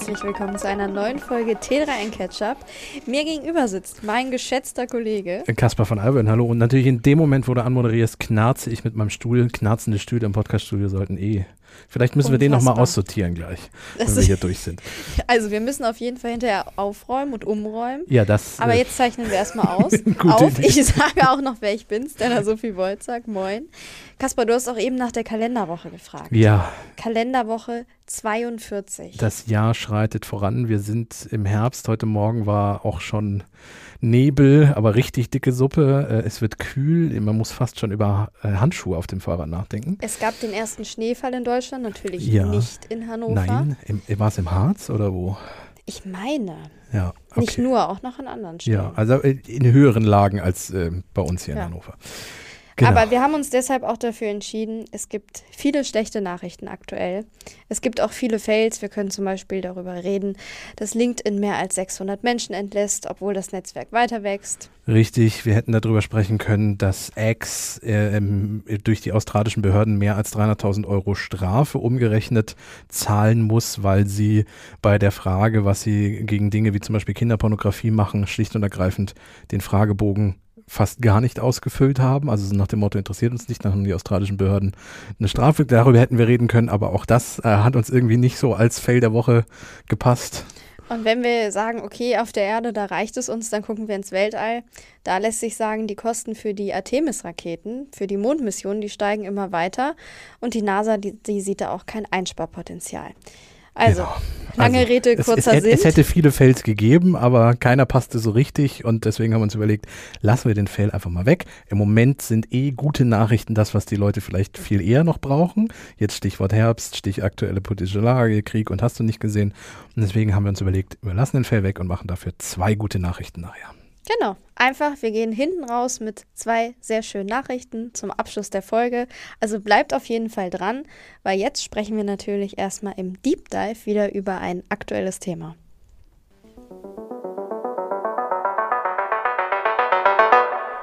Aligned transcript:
herzlich 0.00 0.24
willkommen 0.24 0.56
zu 0.56 0.66
einer 0.66 0.88
neuen 0.88 1.18
Folge 1.18 1.58
T3 1.58 2.04
in 2.06 2.10
Ketchup. 2.10 2.56
Mir 3.04 3.22
gegenüber 3.22 3.68
sitzt 3.68 4.02
mein 4.02 4.30
geschätzter 4.30 4.86
Kollege 4.86 5.44
Kaspar 5.56 5.84
von 5.84 5.98
Alben, 5.98 6.26
hallo. 6.30 6.46
Und 6.46 6.56
natürlich 6.56 6.86
in 6.86 7.02
dem 7.02 7.18
Moment, 7.18 7.46
wo 7.48 7.52
du 7.52 7.62
anmoderierst, 7.62 8.18
knarze 8.18 8.70
ich 8.70 8.82
mit 8.82 8.96
meinem 8.96 9.10
Stuhl. 9.10 9.48
Knarzende 9.48 9.98
Stühle 9.98 10.24
im 10.24 10.32
Podcaststudio 10.32 10.88
sollten 10.88 11.18
eh. 11.18 11.44
Vielleicht 11.88 12.16
müssen 12.16 12.30
wir 12.30 12.38
den 12.38 12.52
nochmal 12.52 12.78
aussortieren 12.78 13.34
gleich, 13.34 13.58
Das 13.98 14.08
wenn 14.08 14.14
wir 14.14 14.20
ist- 14.20 14.26
hier 14.26 14.36
durch 14.36 14.58
sind. 14.60 14.80
Also 15.26 15.50
wir 15.50 15.60
müssen 15.60 15.84
auf 15.84 15.96
jeden 15.98 16.16
Fall 16.16 16.32
hinterher 16.32 16.66
aufräumen 16.76 17.32
und 17.34 17.44
umräumen. 17.44 18.02
Ja, 18.08 18.24
das. 18.24 18.58
Aber 18.60 18.74
äh, 18.74 18.78
jetzt 18.78 18.96
zeichnen 18.96 19.28
wir 19.28 19.34
erstmal 19.36 19.66
aus. 19.66 19.92
Auf. 20.24 20.58
Idee. 20.58 20.66
Ich 20.68 20.84
sage 20.86 21.28
auch 21.30 21.40
noch, 21.40 21.56
wer 21.60 21.72
ich 21.74 21.86
bin. 21.86 22.08
Stella 22.08 22.42
Sophie 22.42 22.74
Wolz 22.76 23.04
sagt 23.06 23.28
Moin. 23.28 23.66
Kaspar, 24.18 24.44
du 24.46 24.54
hast 24.54 24.68
auch 24.68 24.76
eben 24.78 24.96
nach 24.96 25.12
der 25.12 25.24
Kalenderwoche 25.24 25.90
gefragt. 25.90 26.28
Ja, 26.32 26.70
Kalenderwoche 26.96 27.86
42. 28.06 29.16
das 29.18 29.46
Jahr 29.46 29.74
schreitet 29.74 30.26
voran. 30.26 30.68
Wir 30.68 30.78
sind 30.80 31.28
im 31.30 31.44
Herbst. 31.44 31.86
Heute 31.88 32.06
Morgen 32.06 32.46
war 32.46 32.84
auch 32.84 33.00
schon 33.00 33.42
Nebel, 34.00 34.72
aber 34.74 34.94
richtig 34.94 35.30
dicke 35.30 35.52
Suppe. 35.52 36.06
Äh, 36.10 36.26
Es 36.26 36.40
wird 36.40 36.58
kühl. 36.58 37.20
Man 37.20 37.36
muss 37.36 37.52
fast 37.52 37.78
schon 37.78 37.92
über 37.92 38.30
äh, 38.42 38.48
Handschuhe 38.52 38.96
auf 38.96 39.06
dem 39.06 39.20
Fahrrad 39.20 39.48
nachdenken. 39.48 39.98
es 40.00 40.18
gab 40.18 40.38
den 40.40 40.52
ersten 40.52 40.84
Schneefall 40.84 41.34
in 41.34 41.44
Deutschland, 41.44 41.82
natürlich 41.84 42.26
Ja. 42.26 42.46
nicht 42.46 42.86
in 42.86 43.08
Hannover. 43.08 43.34
Nein, 43.34 43.76
im, 43.86 44.00
war 44.18 44.28
es 44.28 44.38
im 44.38 44.50
Harz 44.50 44.90
oder 44.90 45.12
wo? 45.12 45.36
Ich 45.86 46.04
meine, 46.04 46.56
Ja, 46.92 47.12
nicht 47.36 47.52
okay. 47.52 47.62
nur, 47.62 47.88
auch 47.88 48.02
noch 48.02 48.18
an 48.18 48.26
anderen 48.28 48.60
Stellen. 48.60 48.76
Ja, 48.78 48.92
also 48.94 49.14
äh, 49.22 49.38
in 49.46 49.70
höheren 49.72 50.04
Lagen 50.04 50.40
als 50.40 50.70
äh, 50.70 50.90
bei 51.14 51.22
uns 51.22 51.44
hier 51.44 51.54
Ja. 51.54 51.60
in 51.62 51.66
Hannover. 51.70 51.94
Genau. 52.80 52.92
Aber 52.92 53.10
wir 53.10 53.20
haben 53.20 53.34
uns 53.34 53.50
deshalb 53.50 53.82
auch 53.82 53.98
dafür 53.98 54.28
entschieden, 54.28 54.86
es 54.90 55.10
gibt 55.10 55.42
viele 55.50 55.84
schlechte 55.84 56.22
Nachrichten 56.22 56.66
aktuell. 56.66 57.26
Es 57.68 57.82
gibt 57.82 58.00
auch 58.00 58.10
viele 58.10 58.38
Fails. 58.38 58.80
Wir 58.80 58.88
können 58.88 59.10
zum 59.10 59.26
Beispiel 59.26 59.60
darüber 59.60 60.02
reden, 60.02 60.34
dass 60.76 60.94
LinkedIn 60.94 61.38
mehr 61.38 61.56
als 61.56 61.74
600 61.74 62.24
Menschen 62.24 62.54
entlässt, 62.54 63.06
obwohl 63.06 63.34
das 63.34 63.52
Netzwerk 63.52 63.92
weiter 63.92 64.22
wächst. 64.22 64.70
Richtig, 64.88 65.44
wir 65.44 65.54
hätten 65.54 65.72
darüber 65.72 66.00
sprechen 66.00 66.38
können, 66.38 66.78
dass 66.78 67.12
X 67.16 67.78
äh, 67.84 68.16
ähm, 68.16 68.64
durch 68.82 69.02
die 69.02 69.12
australischen 69.12 69.60
Behörden 69.60 69.98
mehr 69.98 70.16
als 70.16 70.34
300.000 70.34 70.86
Euro 70.86 71.14
Strafe 71.14 71.76
umgerechnet 71.76 72.56
zahlen 72.88 73.42
muss, 73.42 73.82
weil 73.82 74.06
sie 74.06 74.46
bei 74.80 74.98
der 74.98 75.12
Frage, 75.12 75.66
was 75.66 75.82
sie 75.82 76.24
gegen 76.24 76.48
Dinge 76.48 76.72
wie 76.72 76.80
zum 76.80 76.94
Beispiel 76.94 77.14
Kinderpornografie 77.14 77.90
machen, 77.90 78.26
schlicht 78.26 78.56
und 78.56 78.62
ergreifend 78.62 79.14
den 79.52 79.60
Fragebogen 79.60 80.36
fast 80.70 81.02
gar 81.02 81.20
nicht 81.20 81.40
ausgefüllt 81.40 81.98
haben. 81.98 82.30
Also 82.30 82.46
so 82.46 82.54
nach 82.54 82.68
dem 82.68 82.78
Motto, 82.78 82.96
interessiert 82.96 83.32
uns 83.32 83.48
nicht, 83.48 83.64
dann 83.64 83.72
haben 83.72 83.82
die 83.82 83.92
australischen 83.92 84.36
Behörden 84.36 84.70
eine 85.18 85.26
Strafe. 85.26 85.66
Darüber 85.66 85.98
hätten 85.98 86.16
wir 86.16 86.28
reden 86.28 86.46
können, 86.46 86.68
aber 86.68 86.92
auch 86.92 87.04
das 87.04 87.40
äh, 87.40 87.48
hat 87.48 87.74
uns 87.74 87.90
irgendwie 87.90 88.16
nicht 88.16 88.38
so 88.38 88.54
als 88.54 88.78
Fail 88.78 89.00
der 89.00 89.12
Woche 89.12 89.44
gepasst. 89.88 90.44
Und 90.88 91.04
wenn 91.04 91.24
wir 91.24 91.50
sagen, 91.50 91.82
okay, 91.82 92.18
auf 92.18 92.30
der 92.30 92.44
Erde, 92.44 92.72
da 92.72 92.84
reicht 92.84 93.16
es 93.16 93.28
uns, 93.28 93.50
dann 93.50 93.62
gucken 93.62 93.88
wir 93.88 93.96
ins 93.96 94.12
Weltall. 94.12 94.62
Da 95.02 95.18
lässt 95.18 95.40
sich 95.40 95.56
sagen, 95.56 95.88
die 95.88 95.96
Kosten 95.96 96.36
für 96.36 96.54
die 96.54 96.72
Artemis-Raketen, 96.72 97.88
für 97.92 98.06
die 98.06 98.16
Mondmissionen, 98.16 98.80
die 98.80 98.88
steigen 98.88 99.24
immer 99.24 99.50
weiter. 99.50 99.96
Und 100.38 100.54
die 100.54 100.62
NASA, 100.62 100.98
die, 100.98 101.12
die 101.12 101.40
sieht 101.40 101.60
da 101.60 101.72
auch 101.72 101.84
kein 101.84 102.06
Einsparpotenzial. 102.10 103.10
Also, 103.80 104.02
Genau. 104.02 104.16
lange 104.56 104.78
Also, 104.78 104.92
Rede, 104.92 105.12
es, 105.12 105.26
kurzer 105.26 105.54
es, 105.54 105.62
Sinn. 105.62 105.72
Es 105.72 105.84
hätte 105.84 106.04
viele 106.04 106.32
Fails 106.32 106.62
gegeben, 106.62 107.16
aber 107.16 107.54
keiner 107.54 107.86
passte 107.86 108.18
so 108.18 108.30
richtig 108.30 108.84
und 108.84 109.04
deswegen 109.04 109.32
haben 109.32 109.40
wir 109.40 109.44
uns 109.44 109.54
überlegt, 109.54 109.86
lassen 110.20 110.48
wir 110.48 110.54
den 110.54 110.66
Fail 110.66 110.90
einfach 110.90 111.10
mal 111.10 111.26
weg. 111.26 111.44
Im 111.68 111.78
Moment 111.78 112.22
sind 112.22 112.52
eh 112.52 112.72
gute 112.72 113.04
Nachrichten 113.04 113.54
das, 113.54 113.74
was 113.74 113.86
die 113.86 113.96
Leute 113.96 114.20
vielleicht 114.20 114.58
viel 114.58 114.80
eher 114.80 115.04
noch 115.04 115.18
brauchen. 115.18 115.72
Jetzt 115.98 116.16
Stichwort 116.16 116.52
Herbst, 116.52 116.96
Stich 116.96 117.22
aktuelle 117.22 117.60
politische 117.60 118.00
Lage, 118.00 118.42
Krieg 118.42 118.70
und 118.70 118.82
hast 118.82 118.98
du 118.98 119.04
nicht 119.04 119.20
gesehen. 119.20 119.54
Und 119.96 120.02
deswegen 120.02 120.34
haben 120.34 120.44
wir 120.44 120.50
uns 120.50 120.60
überlegt, 120.60 120.98
wir 121.02 121.14
lassen 121.14 121.38
den 121.38 121.44
Fail 121.44 121.62
weg 121.62 121.80
und 121.80 121.86
machen 121.86 122.06
dafür 122.06 122.32
zwei 122.38 122.74
gute 122.74 122.98
Nachrichten 122.98 123.40
nachher. 123.40 123.70
Genau, 124.18 124.36
einfach, 124.56 125.02
wir 125.02 125.12
gehen 125.12 125.30
hinten 125.30 125.62
raus 125.62 126.00
mit 126.00 126.22
zwei 126.34 126.74
sehr 126.80 127.02
schönen 127.02 127.28
Nachrichten 127.28 127.94
zum 127.94 128.10
Abschluss 128.10 128.50
der 128.50 128.62
Folge. 128.62 129.06
Also 129.38 129.60
bleibt 129.60 129.94
auf 129.94 130.06
jeden 130.06 130.30
Fall 130.30 130.50
dran, 130.50 130.82
weil 131.22 131.38
jetzt 131.38 131.62
sprechen 131.62 131.96
wir 131.96 132.02
natürlich 132.02 132.58
erstmal 132.58 132.94
im 132.96 133.22
Deep 133.22 133.50
Dive 133.50 133.86
wieder 133.86 134.12
über 134.12 134.38
ein 134.38 134.64
aktuelles 134.68 135.20
Thema. 135.20 135.54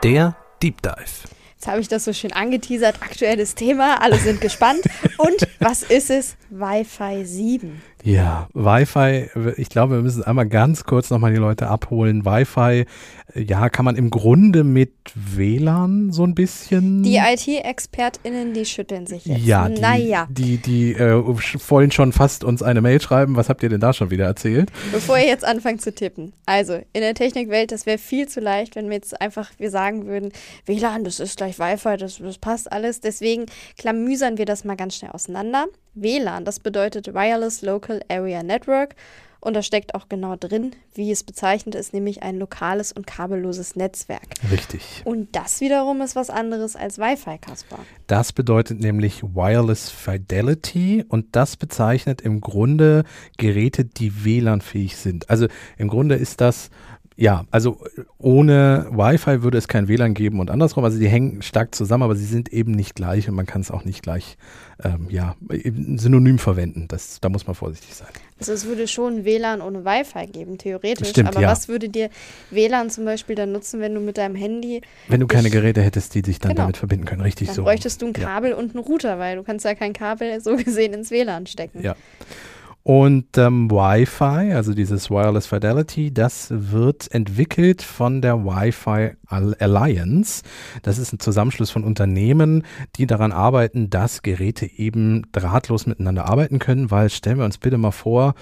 Der 0.03 0.37
Deep 0.63 0.81
Dive. 0.81 1.27
Jetzt 1.55 1.67
habe 1.67 1.81
ich 1.81 1.87
das 1.89 2.05
so 2.05 2.13
schön 2.13 2.31
angeteasert, 2.31 3.01
aktuelles 3.01 3.55
Thema, 3.55 4.01
alle 4.01 4.19
sind 4.19 4.39
gespannt. 4.39 4.83
Und 5.17 5.47
was 5.59 5.83
ist 5.83 6.11
es? 6.11 6.37
Wi-Fi 6.49 7.25
7. 7.25 7.81
Ja, 8.07 8.47
Wi-Fi, 8.53 9.51
ich 9.57 9.67
glaube, 9.67 9.95
wir 9.95 10.01
müssen 10.01 10.23
einmal 10.23 10.47
ganz 10.47 10.85
kurz 10.85 11.09
nochmal 11.09 11.33
die 11.33 11.39
Leute 11.39 11.67
abholen. 11.67 12.23
Wi-Fi, 12.23 12.85
äh, 13.33 13.41
ja, 13.41 13.67
kann 13.67 13.83
man 13.83 13.97
im 13.97 14.11
Grunde 14.11 14.63
mit 14.63 14.93
WLAN 15.13 16.13
so 16.13 16.23
ein 16.23 16.33
bisschen. 16.33 17.03
Die 17.03 17.17
IT-ExpertInnen, 17.17 18.53
die 18.53 18.63
schütteln 18.63 19.07
sich 19.07 19.25
jetzt. 19.25 19.45
Ja, 19.45 19.67
die, 19.67 19.81
naja, 19.81 20.25
die, 20.29 20.55
die 20.55 20.93
äh, 20.93 21.21
wollen 21.67 21.91
schon 21.91 22.13
fast 22.13 22.45
uns 22.45 22.63
eine 22.63 22.79
Mail 22.79 23.01
schreiben. 23.01 23.35
Was 23.35 23.49
habt 23.49 23.61
ihr 23.61 23.67
denn 23.67 23.81
da 23.81 23.91
schon 23.91 24.09
wieder 24.09 24.23
erzählt? 24.23 24.71
bevor 24.93 25.17
ihr 25.17 25.25
jetzt 25.25 25.43
anfangt 25.43 25.81
zu 25.81 25.93
tippen. 25.93 26.31
Also, 26.45 26.75
in 26.93 27.01
der 27.01 27.13
Technikwelt, 27.13 27.73
das 27.73 27.85
wäre 27.85 27.97
viel 27.97 28.29
zu 28.29 28.39
leicht, 28.39 28.77
wenn 28.77 28.85
wir 28.87 28.95
jetzt 28.95 29.19
einfach, 29.19 29.51
wir 29.57 29.69
sagen 29.69 30.05
würden, 30.05 30.31
WLAN, 30.65 31.03
das 31.03 31.19
ist 31.19 31.35
gleich 31.35 31.59
Wi-Fi, 31.59 31.97
das, 31.97 32.19
das 32.19 32.37
passt 32.37 32.71
alles. 32.71 33.01
Deswegen 33.01 33.47
klamüsern 33.77 34.37
wir 34.37 34.45
das 34.45 34.63
mal 34.63 34.77
ganz 34.77 34.95
schnell 34.95 35.11
auseinander. 35.11 35.65
WLAN, 36.01 36.45
das 36.45 36.59
bedeutet 36.59 37.13
Wireless 37.13 37.61
Local 37.61 38.01
Area 38.09 38.43
Network. 38.43 38.95
Und 39.39 39.53
da 39.53 39.61
steckt 39.61 39.93
auch 39.93 40.09
genau 40.09 40.35
drin, 40.35 40.71
wie 40.95 41.11
es 41.11 41.23
bezeichnet 41.23 41.75
ist, 41.75 41.93
nämlich 41.93 42.23
ein 42.23 42.37
lokales 42.37 42.91
und 42.91 43.05
kabelloses 43.05 43.75
Netzwerk. 43.75 44.27
Richtig. 44.51 45.03
Und 45.05 45.35
das 45.35 45.61
wiederum 45.61 46.01
ist 46.01 46.15
was 46.15 46.29
anderes 46.29 46.75
als 46.75 46.97
Wi-Fi, 46.97 47.37
Kaspar. 47.37 47.79
Das 48.07 48.33
bedeutet 48.33 48.79
nämlich 48.79 49.21
Wireless 49.23 49.91
Fidelity 49.91 51.05
und 51.07 51.35
das 51.35 51.55
bezeichnet 51.55 52.21
im 52.21 52.41
Grunde 52.41 53.03
Geräte, 53.37 53.85
die 53.85 54.25
WLAN-fähig 54.25 54.97
sind. 54.97 55.29
Also 55.29 55.47
im 55.77 55.87
Grunde 55.87 56.15
ist 56.15 56.41
das, 56.41 56.71
ja, 57.19 57.45
also 57.49 57.79
ohne 58.19 58.87
Wi-Fi 58.91 59.41
würde 59.41 59.57
es 59.57 59.67
kein 59.67 59.87
WLAN 59.87 60.13
geben 60.13 60.39
und 60.39 60.51
andersrum. 60.51 60.83
Also 60.83 60.99
die 60.99 61.07
hängen 61.07 61.41
stark 61.41 61.73
zusammen, 61.73 62.03
aber 62.03 62.15
sie 62.15 62.25
sind 62.25 62.53
eben 62.53 62.71
nicht 62.73 62.93
gleich 62.95 63.27
und 63.27 63.33
man 63.33 63.47
kann 63.47 63.61
es 63.61 63.71
auch 63.71 63.83
nicht 63.85 64.03
gleich, 64.03 64.37
ähm, 64.83 65.07
ja, 65.09 65.35
synonym 65.95 66.37
verwenden. 66.37 66.87
Das, 66.87 67.19
da 67.19 67.29
muss 67.29 67.47
man 67.47 67.55
vorsichtig 67.55 67.95
sein. 67.95 68.09
Also 68.39 68.53
es 68.53 68.65
würde 68.67 68.87
schon 68.87 69.25
WLAN 69.25 69.61
ohne 69.61 69.83
Wi-Fi 69.83 70.27
geben, 70.27 70.59
theoretisch. 70.59 71.09
Stimmt, 71.09 71.29
aber 71.29 71.41
ja. 71.41 71.49
was 71.49 71.67
würde 71.67 71.89
dir 71.89 72.11
WLAN 72.51 72.91
zum 72.91 73.05
Beispiel 73.05 73.35
dann 73.35 73.51
nutzen, 73.51 73.79
wenn 73.79 73.95
du 73.95 73.99
mit 73.99 74.19
deinem 74.19 74.35
Handy, 74.35 74.81
Wenn 75.07 75.19
du 75.19 75.25
keine 75.25 75.49
Geräte 75.49 75.81
hättest, 75.81 76.13
die 76.13 76.21
sich 76.23 76.37
dann 76.37 76.51
Genau. 76.51 76.61
damit 76.63 76.77
verbinden 76.77 77.05
können. 77.05 77.21
Richtig 77.21 77.47
dann 77.47 77.55
so. 77.55 77.63
bräuchtest 77.63 77.99
du 78.03 78.07
ein 78.07 78.13
Ja. 78.15 78.25
Kabel 78.27 78.53
und 78.53 78.75
einen 78.75 78.83
Router, 78.83 79.17
weil 79.17 79.37
du 79.37 79.43
kannst 79.43 79.65
ja 79.65 79.73
kein 79.73 79.93
Kabel 79.93 80.39
so 80.39 80.55
gesehen 80.55 80.93
ins 80.93 81.09
WLAN 81.09 81.47
stecken. 81.47 81.81
Ja. 81.81 81.95
Und 82.87 83.37
ähm, 83.37 83.69
Wi-Fi, 83.69 84.53
also 84.53 84.73
dieses 84.73 85.09
Wireless 85.09 85.45
Fidelity, 85.45 86.13
das 86.13 86.47
wird 86.49 87.11
entwickelt 87.11 87.81
von 87.81 88.21
der 88.21 88.45
Wi-Fi 88.45 89.17
Al- 89.27 89.57
Alliance. 89.59 90.41
Das 90.83 90.97
ist 90.97 91.11
ein 91.11 91.19
Zusammenschluss 91.19 91.69
von 91.69 91.83
Unternehmen, 91.83 92.63
die 92.95 93.05
daran 93.05 93.33
arbeiten, 93.33 93.89
dass 93.89 94.21
Geräte 94.21 94.65
eben 94.65 95.23
drahtlos 95.33 95.85
miteinander 95.85 96.29
arbeiten 96.29 96.59
können, 96.59 96.89
weil 96.89 97.09
stellen 97.09 97.39
wir 97.39 97.43
uns 97.43 97.57
bitte 97.57 97.77
mal 97.77 97.91
vor, 97.91 98.35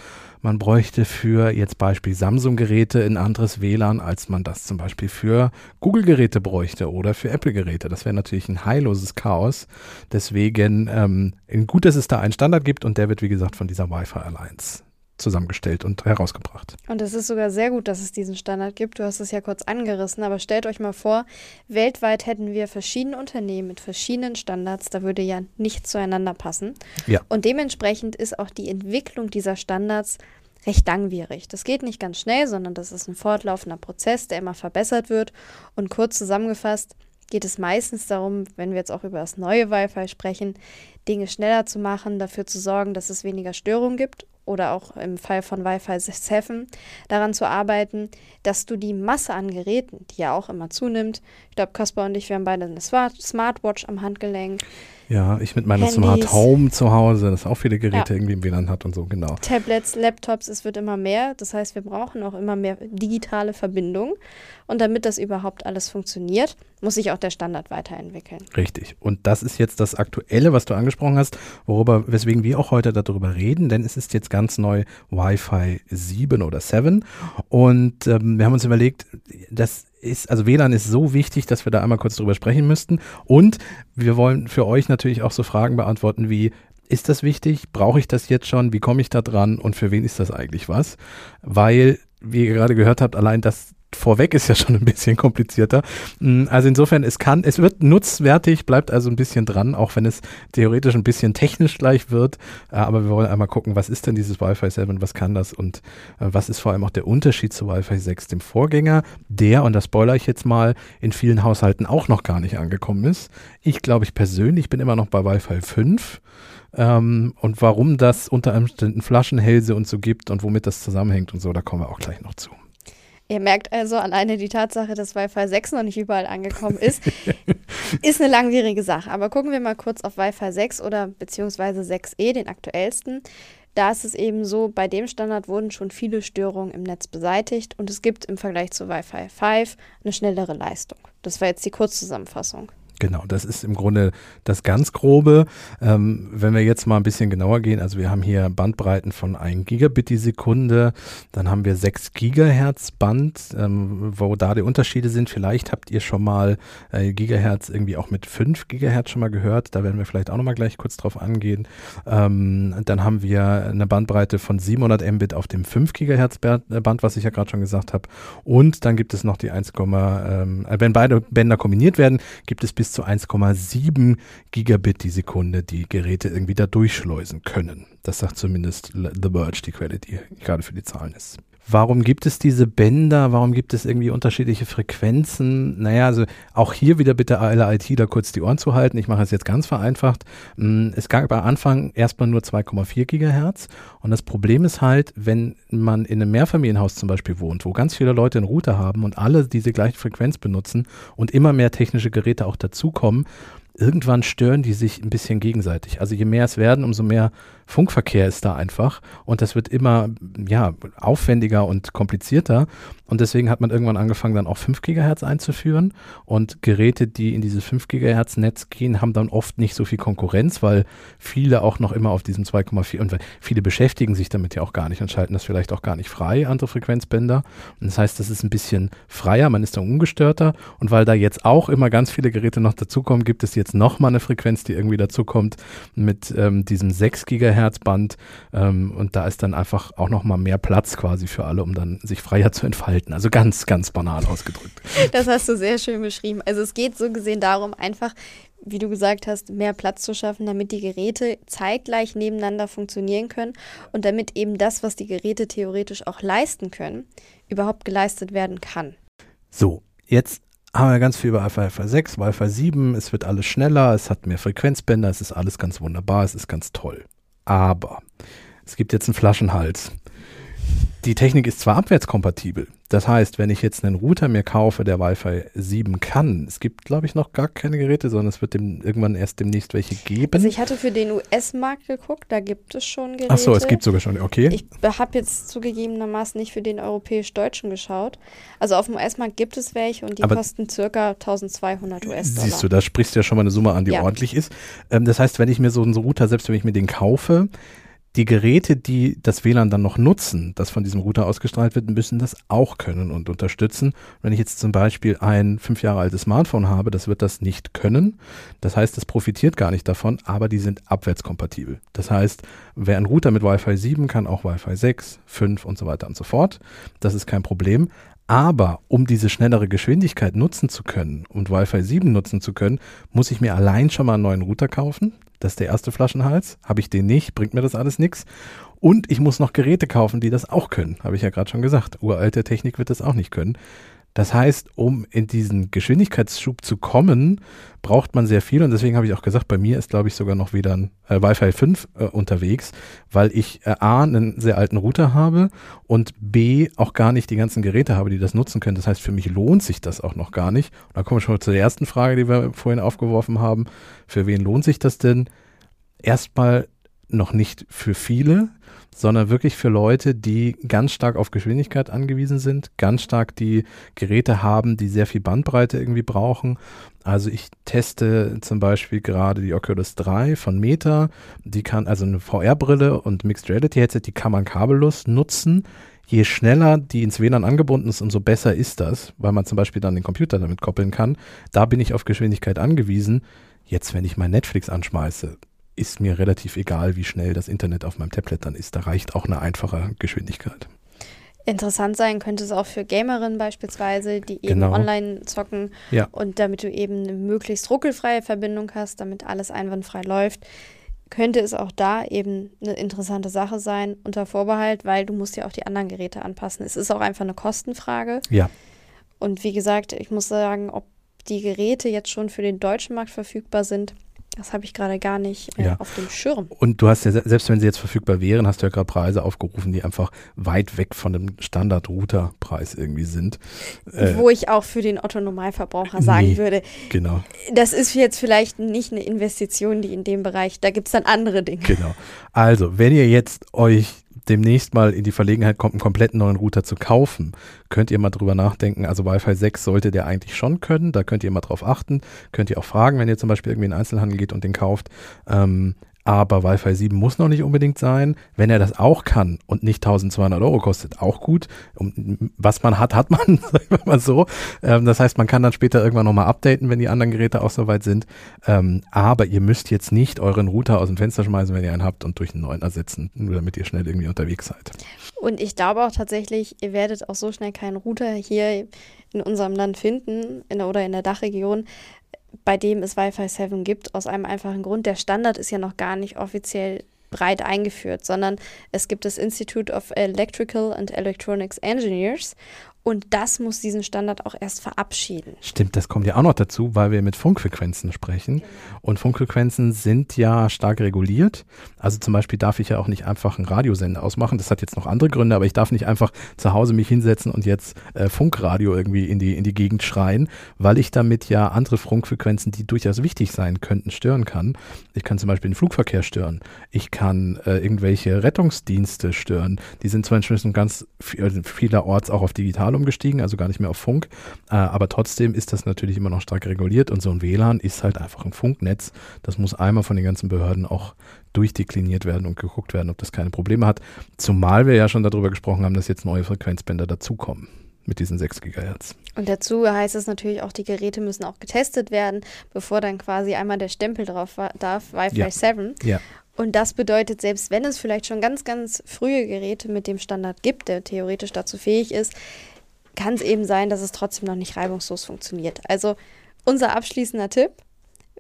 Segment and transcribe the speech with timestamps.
[0.45, 5.51] man bräuchte für jetzt Beispiel Samsung-Geräte ein anderes WLAN, als man das zum Beispiel für
[5.79, 7.89] Google-Geräte bräuchte oder für Apple-Geräte.
[7.89, 9.67] Das wäre natürlich ein heilloses Chaos.
[10.11, 11.33] Deswegen ähm,
[11.65, 14.19] gut, dass es da einen Standard gibt und der wird, wie gesagt, von dieser Wi-Fi
[14.19, 14.83] Alliance
[15.17, 16.75] zusammengestellt und herausgebracht.
[16.87, 18.99] Und es ist sogar sehr gut, dass es diesen Standard gibt.
[18.99, 21.25] Du hast es ja kurz angerissen, aber stellt euch mal vor,
[21.67, 24.89] weltweit hätten wir verschiedene Unternehmen mit verschiedenen Standards.
[24.89, 26.73] Da würde ja nichts zueinander passen.
[27.07, 27.21] Ja.
[27.29, 30.17] Und dementsprechend ist auch die Entwicklung dieser Standards
[30.67, 31.47] recht langwierig.
[31.47, 35.31] Das geht nicht ganz schnell, sondern das ist ein fortlaufender Prozess, der immer verbessert wird.
[35.75, 36.95] Und kurz zusammengefasst
[37.29, 40.55] geht es meistens darum, wenn wir jetzt auch über das neue Wi-Fi sprechen,
[41.07, 45.17] Dinge schneller zu machen, dafür zu sorgen, dass es weniger Störungen gibt oder auch im
[45.17, 46.67] Fall von Wi-Fi 7
[47.07, 48.09] daran zu arbeiten,
[48.43, 51.21] dass du die Masse an Geräten, die ja auch immer zunimmt,
[51.55, 54.59] ich glaube, Kaspar und ich, wir haben beide eine Smart Smartwatch am Handgelenk,
[55.07, 55.95] Ja, ich mit meiner Handys.
[55.95, 58.15] Smart Home zu Hause, das auch viele Geräte Ja.
[58.15, 59.35] irgendwie im WLAN hat und so, genau.
[59.39, 61.33] Tablets, Laptops, es wird immer mehr.
[61.37, 64.15] Das heißt, wir brauchen auch immer mehr digitale Verbindungen.
[64.67, 68.41] Und damit das überhaupt alles funktioniert, muss sich auch der Standard weiterentwickeln.
[68.57, 68.97] Richtig.
[68.99, 71.37] Und das ist jetzt das Aktuelle, was du angesprochen hast,
[71.67, 76.41] worüber, weswegen wir auch heute darüber reden, denn es ist jetzt ganz neu Wi-Fi 7
[76.41, 77.05] oder 7.
[77.47, 79.05] Und ähm, wir haben uns überlegt,
[79.51, 82.99] das ist, also WLAN ist so wichtig, dass wir da einmal kurz drüber sprechen müssten.
[83.25, 83.57] Und
[83.95, 86.51] wir wollen für euch natürlich auch so Fragen beantworten wie,
[86.87, 87.71] ist das wichtig?
[87.71, 88.71] Brauche ich das jetzt schon?
[88.71, 89.57] Wie komme ich da dran?
[89.57, 90.97] Und für wen ist das eigentlich was?
[91.41, 95.81] Weil, wie ihr gerade gehört habt, allein das vorweg ist ja schon ein bisschen komplizierter.
[96.19, 100.05] Mm, Also insofern, es kann, es wird nutzwertig, bleibt also ein bisschen dran, auch wenn
[100.05, 100.21] es
[100.51, 102.37] theoretisch ein bisschen technisch gleich wird.
[102.71, 105.53] Äh, Aber wir wollen einmal gucken, was ist denn dieses Wi-Fi 7, was kann das
[105.53, 105.81] und
[106.19, 109.73] äh, was ist vor allem auch der Unterschied zu Wi-Fi 6, dem Vorgänger, der, und
[109.73, 113.31] das spoiler ich jetzt mal, in vielen Haushalten auch noch gar nicht angekommen ist.
[113.61, 116.21] Ich glaube, ich persönlich bin immer noch bei Wi-Fi 5.
[116.77, 121.39] Ähm, und warum das unter Umständen Flaschenhälse und so gibt und womit das zusammenhängt und
[121.39, 122.49] so, da kommen wir auch gleich noch zu.
[123.27, 127.01] Ihr merkt also alleine die Tatsache, dass Wi-Fi 6 noch nicht überall angekommen ist,
[128.03, 129.09] ist eine langwierige Sache.
[129.09, 133.23] Aber gucken wir mal kurz auf Wi-Fi 6 oder beziehungsweise 6E, den aktuellsten.
[133.73, 137.77] Da ist es eben so, bei dem Standard wurden schon viele Störungen im Netz beseitigt
[137.79, 140.99] und es gibt im Vergleich zu Wi-Fi 5 eine schnellere Leistung.
[141.23, 142.71] Das war jetzt die Kurzzusammenfassung.
[142.99, 144.11] Genau, das ist im Grunde
[144.45, 145.45] das ganz Grobe.
[145.81, 149.35] Ähm, wenn wir jetzt mal ein bisschen genauer gehen, also wir haben hier Bandbreiten von
[149.35, 150.93] 1 Gigabit die Sekunde,
[151.31, 155.29] dann haben wir 6 Gigahertz Band, ähm, wo da die Unterschiede sind.
[155.29, 156.57] Vielleicht habt ihr schon mal
[156.91, 160.37] äh, Gigahertz irgendwie auch mit 5 Gigahertz schon mal gehört, da werden wir vielleicht auch
[160.37, 161.67] nochmal gleich kurz drauf angehen.
[162.05, 167.03] Ähm, dann haben wir eine Bandbreite von 700 Mbit auf dem 5 Gigahertz äh, Band,
[167.03, 168.07] was ich ja gerade schon gesagt habe.
[168.45, 172.63] Und dann gibt es noch die 1, ähm, äh, wenn beide Bänder kombiniert werden, gibt
[172.63, 174.17] es bis zu 1,7
[174.51, 177.87] Gigabit die Sekunde, die Geräte irgendwie da durchschleusen können.
[178.03, 181.37] Das sagt zumindest The Verge, die Quelle, die gerade für die Zahlen ist.
[181.67, 183.31] Warum gibt es diese Bänder?
[183.31, 185.81] Warum gibt es irgendwie unterschiedliche Frequenzen?
[185.81, 188.99] Naja, also auch hier wieder bitte alle ITler kurz die Ohren zu halten.
[188.99, 190.25] Ich mache es jetzt ganz vereinfacht.
[190.57, 193.67] Mm, Es gab am Anfang erstmal nur 2,4 Gigahertz.
[194.01, 197.95] Und das Problem ist halt, wenn man in einem Mehrfamilienhaus zum Beispiel wohnt, wo ganz
[197.95, 202.11] viele Leute einen Router haben und alle diese gleiche Frequenz benutzen und immer mehr technische
[202.11, 203.25] Geräte auch dazukommen,
[203.77, 205.99] irgendwann stören die sich ein bisschen gegenseitig.
[205.99, 207.31] Also je mehr es werden, umso mehr
[207.65, 210.09] Funkverkehr ist da einfach und das wird immer
[210.47, 212.67] ja, aufwendiger und komplizierter.
[213.07, 215.93] Und deswegen hat man irgendwann angefangen dann auch 5 Gigahertz einzuführen.
[216.25, 219.99] Und Geräte, die in dieses 5 Gigahertz Netz gehen, haben dann oft nicht so viel
[219.99, 220.85] Konkurrenz, weil
[221.19, 224.89] viele auch noch immer auf diesem 2,4 und viele beschäftigen sich damit ja auch gar
[224.89, 227.43] nicht und schalten das vielleicht auch gar nicht frei, andere Frequenzbänder.
[227.79, 230.53] Und das heißt, das ist ein bisschen freier, man ist dann ungestörter.
[230.79, 234.09] Und weil da jetzt auch immer ganz viele Geräte noch dazukommen, gibt es jetzt nochmal
[234.09, 235.57] eine Frequenz, die irgendwie dazukommt
[235.93, 238.17] mit ähm, diesem 6 Gigahertz Band
[238.53, 241.99] ähm, und da ist dann einfach auch nochmal mehr Platz quasi für alle, um dann
[242.03, 243.13] sich freier zu entfalten.
[243.13, 244.81] Also ganz, ganz banal ausgedrückt.
[245.11, 246.41] Das hast du sehr schön beschrieben.
[246.45, 248.13] Also es geht so gesehen darum, einfach,
[248.63, 253.53] wie du gesagt hast, mehr Platz zu schaffen, damit die Geräte zeitgleich nebeneinander funktionieren können
[253.91, 257.05] und damit eben das, was die Geräte theoretisch auch leisten können,
[257.47, 258.95] überhaupt geleistet werden kann.
[259.51, 260.41] So, jetzt
[260.75, 264.27] haben wir ganz viel über Wi-Fi 6, Wi-Fi 7, es wird alles schneller, es hat
[264.27, 267.05] mehr Frequenzbänder, es ist alles ganz wunderbar, es ist ganz toll.
[267.45, 268.01] Aber
[268.65, 269.91] es gibt jetzt einen Flaschenhals.
[271.05, 274.99] Die Technik ist zwar abwärtskompatibel, das heißt, wenn ich jetzt einen Router mir kaufe, der
[274.99, 278.81] Wi-Fi 7 kann, es gibt, glaube ich, noch gar keine Geräte, sondern es wird dem,
[278.81, 280.31] irgendwann erst demnächst welche geben.
[280.33, 283.33] Also ich hatte für den US-Markt geguckt, da gibt es schon Geräte.
[283.33, 284.49] Ach so, es gibt sogar schon, okay.
[284.51, 284.65] Ich
[284.99, 288.17] habe jetzt zugegebenermaßen nicht für den europäisch-deutschen geschaut.
[288.59, 292.47] Also auf dem US-Markt gibt es welche und die Aber- kosten circa 1200 US-Dollar.
[292.47, 294.01] Siehst du, da sprichst du ja schon mal eine Summe an, die Ja.
[294.01, 294.51] ordentlich ist.
[294.89, 297.47] Ähm, das heißt, wenn ich mir so einen Router, selbst wenn ich mir den kaufe,
[298.15, 302.19] die Geräte, die das WLAN dann noch nutzen, das von diesem Router ausgestrahlt wird, müssen
[302.19, 303.93] das auch können und unterstützen.
[304.21, 307.73] Wenn ich jetzt zum Beispiel ein fünf Jahre altes Smartphone habe, das wird das nicht
[307.73, 308.19] können.
[308.61, 311.79] Das heißt, es profitiert gar nicht davon, aber die sind abwärtskompatibel.
[311.93, 312.43] Das heißt,
[312.75, 316.15] wer einen Router mit Wi-Fi 7 kann auch Wi-Fi 6, 5 und so weiter und
[316.15, 316.59] so fort.
[316.99, 317.89] Das ist kein Problem.
[318.27, 322.79] Aber um diese schnellere Geschwindigkeit nutzen zu können und Wi-Fi 7 nutzen zu können,
[323.11, 325.13] muss ich mir allein schon mal einen neuen Router kaufen.
[325.39, 326.57] Das ist der erste Flaschenhals.
[326.63, 328.25] Habe ich den nicht, bringt mir das alles nichts.
[328.79, 330.97] Und ich muss noch Geräte kaufen, die das auch können.
[331.03, 332.01] Habe ich ja gerade schon gesagt.
[332.01, 333.57] Uralte Technik wird das auch nicht können.
[334.15, 337.41] Das heißt, um in diesen Geschwindigkeitsschub zu kommen,
[337.81, 340.15] braucht man sehr viel und deswegen habe ich auch gesagt, bei mir ist glaube ich
[340.15, 342.71] sogar noch wieder ein äh, Wi-Fi 5 äh, unterwegs,
[343.11, 345.49] weil ich äh, A, einen sehr alten Router habe
[345.85, 348.77] und B, auch gar nicht die ganzen Geräte habe, die das nutzen können.
[348.77, 350.73] Das heißt, für mich lohnt sich das auch noch gar nicht.
[350.87, 353.65] Und da kommen wir schon zur ersten Frage, die wir vorhin aufgeworfen haben.
[354.07, 355.29] Für wen lohnt sich das denn?
[356.01, 356.69] Erstmal
[357.09, 358.49] noch nicht für viele,
[358.95, 364.41] sondern wirklich für Leute, die ganz stark auf Geschwindigkeit angewiesen sind, ganz stark die Geräte
[364.41, 366.57] haben, die sehr viel Bandbreite irgendwie brauchen.
[367.03, 371.09] Also ich teste zum Beispiel gerade die Oculus 3 von Meta,
[371.43, 375.63] die kann also eine VR-Brille und Mixed Reality Headset, die kann man kabellos nutzen.
[376.07, 379.81] Je schneller die ins WLAN angebunden ist, umso besser ist das, weil man zum Beispiel
[379.81, 381.17] dann den Computer damit koppeln kann.
[381.51, 383.23] Da bin ich auf Geschwindigkeit angewiesen.
[383.65, 385.37] Jetzt, wenn ich mein Netflix anschmeiße,
[385.75, 388.75] ist mir relativ egal, wie schnell das Internet auf meinem Tablet dann ist.
[388.75, 390.67] Da reicht auch eine einfache Geschwindigkeit.
[391.45, 394.73] Interessant sein könnte es auch für Gamerinnen beispielsweise, die eben genau.
[394.73, 396.07] online zocken ja.
[396.11, 400.47] und damit du eben eine möglichst ruckelfreie Verbindung hast, damit alles einwandfrei läuft,
[401.11, 405.45] könnte es auch da eben eine interessante Sache sein, unter Vorbehalt, weil du musst ja
[405.45, 406.65] auch die anderen Geräte anpassen.
[406.65, 408.21] Es ist auch einfach eine Kostenfrage.
[408.31, 408.49] Ja.
[409.19, 410.85] Und wie gesagt, ich muss sagen, ob
[411.27, 413.93] die Geräte jetzt schon für den deutschen Markt verfügbar sind,
[414.35, 415.75] das habe ich gerade gar nicht äh, ja.
[415.79, 416.47] auf dem Schirm.
[416.49, 419.23] Und du hast ja, selbst wenn sie jetzt verfügbar wären, hast du ja gerade Preise
[419.23, 423.39] aufgerufen, die einfach weit weg von dem Standard-Router-Preis irgendwie sind.
[423.91, 427.23] Äh, Wo ich auch für den Otto-Normalverbraucher sagen nee, würde, genau.
[427.53, 431.03] das ist jetzt vielleicht nicht eine Investition, die in dem Bereich, da gibt es dann
[431.03, 431.63] andere Dinge.
[431.65, 431.95] Genau.
[432.33, 436.63] Also, wenn ihr jetzt euch demnächst mal in die Verlegenheit kommt, einen kompletten neuen Router
[436.63, 437.33] zu kaufen,
[437.69, 438.85] könnt ihr mal drüber nachdenken.
[438.85, 440.91] Also Wi-Fi 6 sollte der eigentlich schon können.
[440.91, 442.01] Da könnt ihr mal drauf achten.
[442.31, 444.53] Könnt ihr auch fragen, wenn ihr zum Beispiel irgendwie in den Einzelhandel geht und den
[444.53, 444.89] kauft.
[445.27, 445.75] Ähm,
[446.05, 448.15] aber Wi-Fi 7 muss noch nicht unbedingt sein.
[448.37, 451.47] Wenn er das auch kann und nicht 1200 Euro kostet, auch gut.
[451.73, 453.19] Um, was man hat, hat man,
[453.51, 454.27] sagen wir mal so.
[454.61, 457.49] Ähm, das heißt, man kann dann später irgendwann nochmal updaten, wenn die anderen Geräte auch
[457.49, 458.05] soweit sind.
[458.45, 461.83] Ähm, aber ihr müsst jetzt nicht euren Router aus dem Fenster schmeißen, wenn ihr einen
[461.83, 464.71] habt und durch einen neuen ersetzen, nur damit ihr schnell irgendwie unterwegs seid.
[465.19, 468.67] Und ich glaube auch tatsächlich, ihr werdet auch so schnell keinen Router hier
[469.15, 471.65] in unserem Land finden in der, oder in der Dachregion,
[472.43, 474.85] bei dem es Wi-Fi 7 gibt, aus einem einfachen Grund.
[474.85, 478.37] Der Standard ist ja noch gar nicht offiziell breit eingeführt, sondern
[478.71, 482.35] es gibt das Institute of Electrical and Electronics Engineers
[482.87, 485.35] und das muss diesen Standard auch erst verabschieden.
[485.41, 488.41] Stimmt, das kommt ja auch noch dazu, weil wir mit Funkfrequenzen sprechen.
[488.41, 488.49] Genau.
[488.81, 491.45] Und Funkfrequenzen sind ja stark reguliert.
[491.79, 494.37] Also zum Beispiel darf ich ja auch nicht einfach einen Radiosender ausmachen.
[494.37, 497.31] Das hat jetzt noch andere Gründe, aber ich darf nicht einfach zu Hause mich hinsetzen
[497.31, 501.47] und jetzt äh, Funkradio irgendwie in die, in die Gegend schreien, weil ich damit ja
[501.47, 504.55] andere Funkfrequenzen, die durchaus wichtig sein könnten, stören kann.
[504.93, 506.39] Ich kann zum Beispiel den Flugverkehr stören.
[506.69, 509.59] Ich kann äh, irgendwelche Rettungsdienste stören.
[509.81, 512.33] Die sind zwar inzwischen ganz vielerorts auch auf
[512.75, 514.07] digital umgestiegen, also gar nicht mehr auf Funk.
[514.49, 517.83] Äh, aber trotzdem ist das natürlich immer noch stark reguliert und so ein WLAN ist
[517.83, 518.91] halt einfach ein Funknetz.
[519.23, 520.95] Das muss einmal von den ganzen Behörden auch
[521.33, 523.81] durchdekliniert werden und geguckt werden, ob das keine Probleme hat.
[524.17, 527.47] Zumal wir ja schon darüber gesprochen haben, dass jetzt neue Frequenzbänder dazukommen
[527.87, 528.95] mit diesen 6 Gigahertz.
[529.15, 533.35] Und dazu heißt es natürlich auch, die Geräte müssen auch getestet werden, bevor dann quasi
[533.35, 535.29] einmal der Stempel drauf darf, Wi-Fi ja.
[535.29, 535.75] 7.
[535.83, 535.99] Ja.
[536.37, 540.43] Und das bedeutet, selbst wenn es vielleicht schon ganz, ganz frühe Geräte mit dem Standard
[540.43, 542.13] gibt, der theoretisch dazu fähig ist,
[542.95, 545.61] kann es eben sein, dass es trotzdem noch nicht reibungslos funktioniert.
[545.67, 545.95] Also
[546.45, 547.51] unser abschließender Tipp,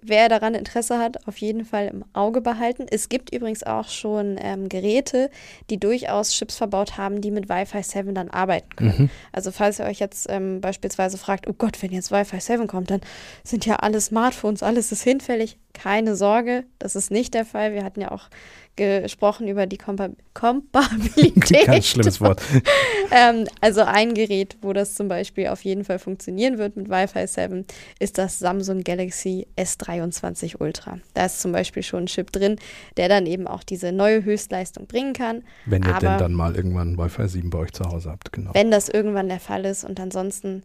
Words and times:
wer 0.01 0.29
daran 0.29 0.55
Interesse 0.55 0.99
hat, 0.99 1.27
auf 1.27 1.37
jeden 1.37 1.65
Fall 1.65 1.87
im 1.87 2.05
Auge 2.13 2.41
behalten. 2.41 2.85
Es 2.89 3.09
gibt 3.09 3.33
übrigens 3.33 3.63
auch 3.63 3.89
schon 3.89 4.37
ähm, 4.39 4.69
Geräte, 4.69 5.29
die 5.69 5.79
durchaus 5.79 6.31
Chips 6.31 6.57
verbaut 6.57 6.97
haben, 6.97 7.21
die 7.21 7.31
mit 7.31 7.49
Wi-Fi 7.49 7.81
7 7.81 8.13
dann 8.13 8.29
arbeiten 8.29 8.75
können. 8.75 8.95
Mhm. 8.97 9.09
Also 9.31 9.51
falls 9.51 9.79
ihr 9.79 9.85
euch 9.85 9.99
jetzt 9.99 10.27
ähm, 10.29 10.61
beispielsweise 10.61 11.17
fragt, 11.17 11.47
oh 11.47 11.53
Gott, 11.53 11.81
wenn 11.81 11.91
jetzt 11.91 12.11
Wi-Fi 12.11 12.39
7 12.39 12.67
kommt, 12.67 12.91
dann 12.91 13.01
sind 13.43 13.65
ja 13.65 13.77
alle 13.77 14.01
Smartphones, 14.01 14.63
alles 14.63 14.91
ist 14.91 15.03
hinfällig. 15.03 15.57
Keine 15.73 16.15
Sorge, 16.15 16.63
das 16.79 16.95
ist 16.95 17.11
nicht 17.11 17.33
der 17.33 17.45
Fall. 17.45 17.73
Wir 17.73 17.83
hatten 17.83 18.01
ja 18.01 18.11
auch 18.11 18.29
gesprochen 18.75 19.47
über 19.47 19.65
die 19.65 19.77
Kompa 19.77 20.09
Kompatibilität. 20.33 21.65
Ganz 21.65 21.87
schlimmes 21.87 22.19
Wort. 22.19 22.41
ähm, 23.11 23.47
also 23.61 23.81
ein 23.81 24.13
Gerät, 24.13 24.57
wo 24.61 24.73
das 24.73 24.95
zum 24.95 25.07
Beispiel 25.07 25.47
auf 25.47 25.63
jeden 25.63 25.85
Fall 25.85 25.97
funktionieren 25.97 26.57
wird 26.57 26.75
mit 26.75 26.89
Wi-Fi 26.89 27.25
7, 27.25 27.65
ist 27.99 28.17
das 28.17 28.39
Samsung 28.39 28.83
Galaxy 28.83 29.47
S23 29.57 30.57
Ultra. 30.59 30.99
Da 31.13 31.25
ist 31.25 31.39
zum 31.39 31.53
Beispiel 31.53 31.83
schon 31.83 32.03
ein 32.03 32.07
Chip 32.07 32.31
drin, 32.31 32.57
der 32.97 33.07
dann 33.07 33.25
eben 33.25 33.47
auch 33.47 33.63
diese 33.63 33.93
neue 33.93 34.25
Höchstleistung 34.25 34.87
bringen 34.87 35.13
kann. 35.13 35.43
Wenn 35.65 35.83
ihr 35.83 35.93
denn 35.93 36.17
dann 36.17 36.33
mal 36.33 36.55
irgendwann 36.55 36.97
Wi-Fi 36.97 37.29
7 37.29 37.49
bei 37.49 37.59
euch 37.59 37.71
zu 37.71 37.85
Hause 37.85 38.11
habt, 38.11 38.33
genau. 38.33 38.53
Wenn 38.53 38.71
das 38.71 38.89
irgendwann 38.89 39.29
der 39.29 39.39
Fall 39.39 39.63
ist 39.65 39.85
und 39.85 39.99
ansonsten 39.99 40.63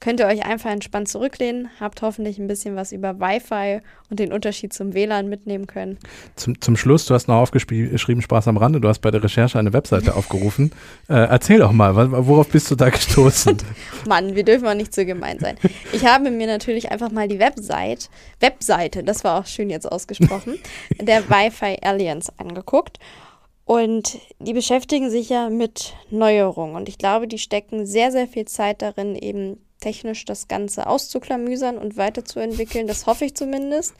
könnt 0.00 0.18
ihr 0.18 0.26
euch 0.26 0.44
einfach 0.44 0.70
entspannt 0.70 1.08
zurücklehnen, 1.08 1.68
habt 1.78 2.00
hoffentlich 2.02 2.38
ein 2.38 2.46
bisschen 2.46 2.74
was 2.74 2.90
über 2.90 3.20
Wi-Fi 3.20 3.80
und 4.08 4.18
den 4.18 4.32
Unterschied 4.32 4.72
zum 4.72 4.94
WLAN 4.94 5.28
mitnehmen 5.28 5.66
können. 5.66 5.98
Zum, 6.36 6.60
zum 6.60 6.76
Schluss, 6.76 7.04
du 7.04 7.14
hast 7.14 7.28
noch 7.28 7.36
aufgeschrieben, 7.36 8.22
Spaß 8.22 8.48
am 8.48 8.56
Rande, 8.56 8.80
du 8.80 8.88
hast 8.88 9.00
bei 9.00 9.10
der 9.10 9.22
Recherche 9.22 9.58
eine 9.58 9.72
Webseite 9.72 10.16
aufgerufen. 10.16 10.72
Äh, 11.08 11.26
erzähl 11.28 11.58
doch 11.58 11.72
mal, 11.72 11.94
worauf 11.96 12.48
bist 12.48 12.70
du 12.70 12.76
da 12.76 12.88
gestoßen? 12.88 13.56
Mann, 14.08 14.36
wir 14.36 14.44
dürfen 14.44 14.66
auch 14.68 14.74
nicht 14.74 14.94
zu 14.94 15.04
gemein 15.04 15.38
sein. 15.40 15.56
Ich 15.92 16.04
habe 16.04 16.30
mir 16.30 16.46
natürlich 16.46 16.90
einfach 16.90 17.10
mal 17.10 17.26
die 17.26 17.40
Website, 17.40 18.10
Webseite, 18.38 19.02
das 19.02 19.24
war 19.24 19.40
auch 19.40 19.46
schön 19.46 19.70
jetzt 19.70 19.90
ausgesprochen, 19.90 20.58
der 21.00 21.28
Wi-Fi 21.28 21.78
Alliance 21.82 22.32
angeguckt. 22.36 22.98
Und 23.64 24.18
die 24.38 24.52
beschäftigen 24.52 25.10
sich 25.10 25.28
ja 25.28 25.48
mit 25.48 25.94
Neuerungen. 26.10 26.76
Und 26.76 26.88
ich 26.88 26.98
glaube, 26.98 27.26
die 27.26 27.38
stecken 27.38 27.86
sehr, 27.86 28.12
sehr 28.12 28.26
viel 28.26 28.44
Zeit 28.46 28.82
darin, 28.82 29.16
eben 29.16 29.58
technisch 29.80 30.24
das 30.24 30.48
Ganze 30.48 30.86
auszuklamüsern 30.86 31.78
und 31.78 31.96
weiterzuentwickeln. 31.96 32.86
Das 32.86 33.06
hoffe 33.06 33.24
ich 33.24 33.34
zumindest. 33.34 33.94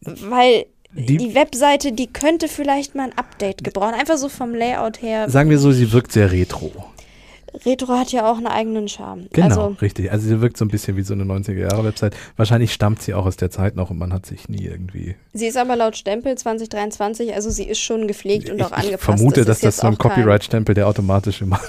Weil 0.00 0.66
die, 0.92 1.16
die, 1.16 1.34
Webseite, 1.34 1.92
die 1.92 2.06
könnte 2.06 2.48
vielleicht 2.48 2.94
mal 2.94 3.04
ein 3.04 3.18
Update 3.18 3.64
gebrauchen. 3.64 3.94
Einfach 3.94 4.16
so 4.16 4.28
vom 4.28 4.54
Layout 4.54 5.02
her. 5.02 5.28
Sagen 5.28 5.50
wir 5.50 5.58
so, 5.58 5.72
sie 5.72 5.92
wirkt 5.92 6.12
sehr 6.12 6.30
retro. 6.30 6.72
Retro 7.64 7.94
hat 7.94 8.10
ja 8.10 8.30
auch 8.30 8.36
einen 8.36 8.48
eigenen 8.48 8.88
Charme. 8.88 9.28
Genau, 9.32 9.46
also, 9.46 9.76
richtig. 9.80 10.10
Also 10.10 10.26
sie 10.26 10.40
wirkt 10.40 10.56
so 10.56 10.64
ein 10.64 10.68
bisschen 10.68 10.96
wie 10.96 11.02
so 11.02 11.14
eine 11.14 11.24
90er-Jahre-Website. 11.24 12.16
Wahrscheinlich 12.36 12.72
stammt 12.72 13.00
sie 13.02 13.14
auch 13.14 13.26
aus 13.26 13.36
der 13.36 13.50
Zeit 13.50 13.76
noch 13.76 13.90
und 13.90 13.98
man 13.98 14.12
hat 14.12 14.26
sich 14.26 14.48
nie 14.48 14.64
irgendwie. 14.64 15.14
Sie 15.32 15.46
ist 15.46 15.56
aber 15.56 15.76
laut 15.76 15.96
Stempel 15.96 16.36
2023, 16.36 17.32
also 17.34 17.50
sie 17.50 17.64
ist 17.64 17.78
schon 17.78 18.08
gepflegt 18.08 18.50
und 18.50 18.60
auch 18.60 18.72
ich 18.72 18.84
angepasst. 18.84 19.04
vermute, 19.04 19.40
Es 19.42 19.46
dass 19.46 19.60
das 19.60 19.76
so 19.78 19.86
ein 19.86 19.98
Copyright-Stempel, 19.98 20.74
der 20.74 20.88
automatisch 20.88 21.42
immer 21.42 21.60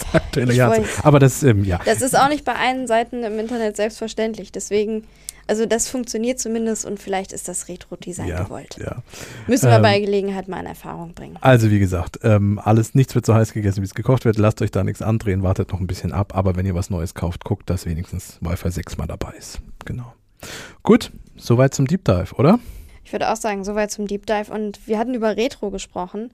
wollt- 0.34 0.84
ist. 0.84 1.04
Aber 1.04 1.18
das, 1.18 1.42
ähm, 1.42 1.64
ja. 1.64 1.80
Das 1.84 2.02
ist 2.02 2.18
auch 2.18 2.28
nicht 2.28 2.44
bei 2.44 2.54
allen 2.54 2.86
Seiten 2.86 3.22
im 3.24 3.38
Internet 3.38 3.76
selbstverständlich. 3.76 4.52
Deswegen, 4.52 5.04
also 5.46 5.66
das 5.66 5.88
funktioniert 5.88 6.38
zumindest 6.38 6.84
und 6.84 6.98
vielleicht 7.00 7.32
ist 7.32 7.48
das 7.48 7.68
Retro-Design 7.68 8.28
ja, 8.28 8.42
gewollt. 8.44 8.76
ja. 8.82 9.02
Müssen 9.46 9.68
wir 9.68 9.76
Ähm, 9.76 9.82
bei 9.82 10.00
Gelegenheit 10.00 10.48
mal 10.48 10.60
in 10.60 10.66
Erfahrung 10.66 11.14
bringen. 11.14 11.36
Also 11.40 11.70
wie 11.70 11.78
gesagt, 11.78 12.20
ähm, 12.22 12.60
alles, 12.62 12.94
nichts 12.94 13.14
wird 13.14 13.26
so 13.26 13.34
heiß 13.34 13.52
gegessen, 13.52 13.82
wie 13.82 13.86
es 13.86 13.94
gekocht 13.94 14.24
wird. 14.24 14.38
Lasst 14.38 14.62
euch 14.62 14.70
da 14.70 14.84
nichts 14.84 15.02
andrehen, 15.02 15.42
wartet 15.42 15.72
noch 15.72 15.80
ein 15.80 15.86
bisschen 15.86 16.12
ab. 16.12 16.34
Aber 16.36 16.56
wenn 16.56 16.66
ihr 16.66 16.74
was 16.74 16.90
Neues 16.90 17.14
kauft, 17.14 17.44
guckt, 17.44 17.68
dass 17.70 17.86
wenigstens 17.86 18.38
Wi-Fi 18.40 18.70
6 18.70 18.96
mal 18.98 19.06
dabei 19.06 19.32
ist. 19.38 19.60
Genau. 19.84 20.12
Gut, 20.82 21.12
soweit 21.36 21.74
zum 21.74 21.86
Deep 21.86 22.04
Dive, 22.04 22.34
oder? 22.36 22.58
Ich 23.04 23.12
würde 23.12 23.30
auch 23.30 23.36
sagen, 23.36 23.64
soweit 23.64 23.90
zum 23.90 24.06
Deep 24.06 24.26
Dive. 24.26 24.50
Und 24.52 24.80
wir 24.86 24.98
hatten 24.98 25.14
über 25.14 25.36
Retro 25.36 25.70
gesprochen. 25.70 26.30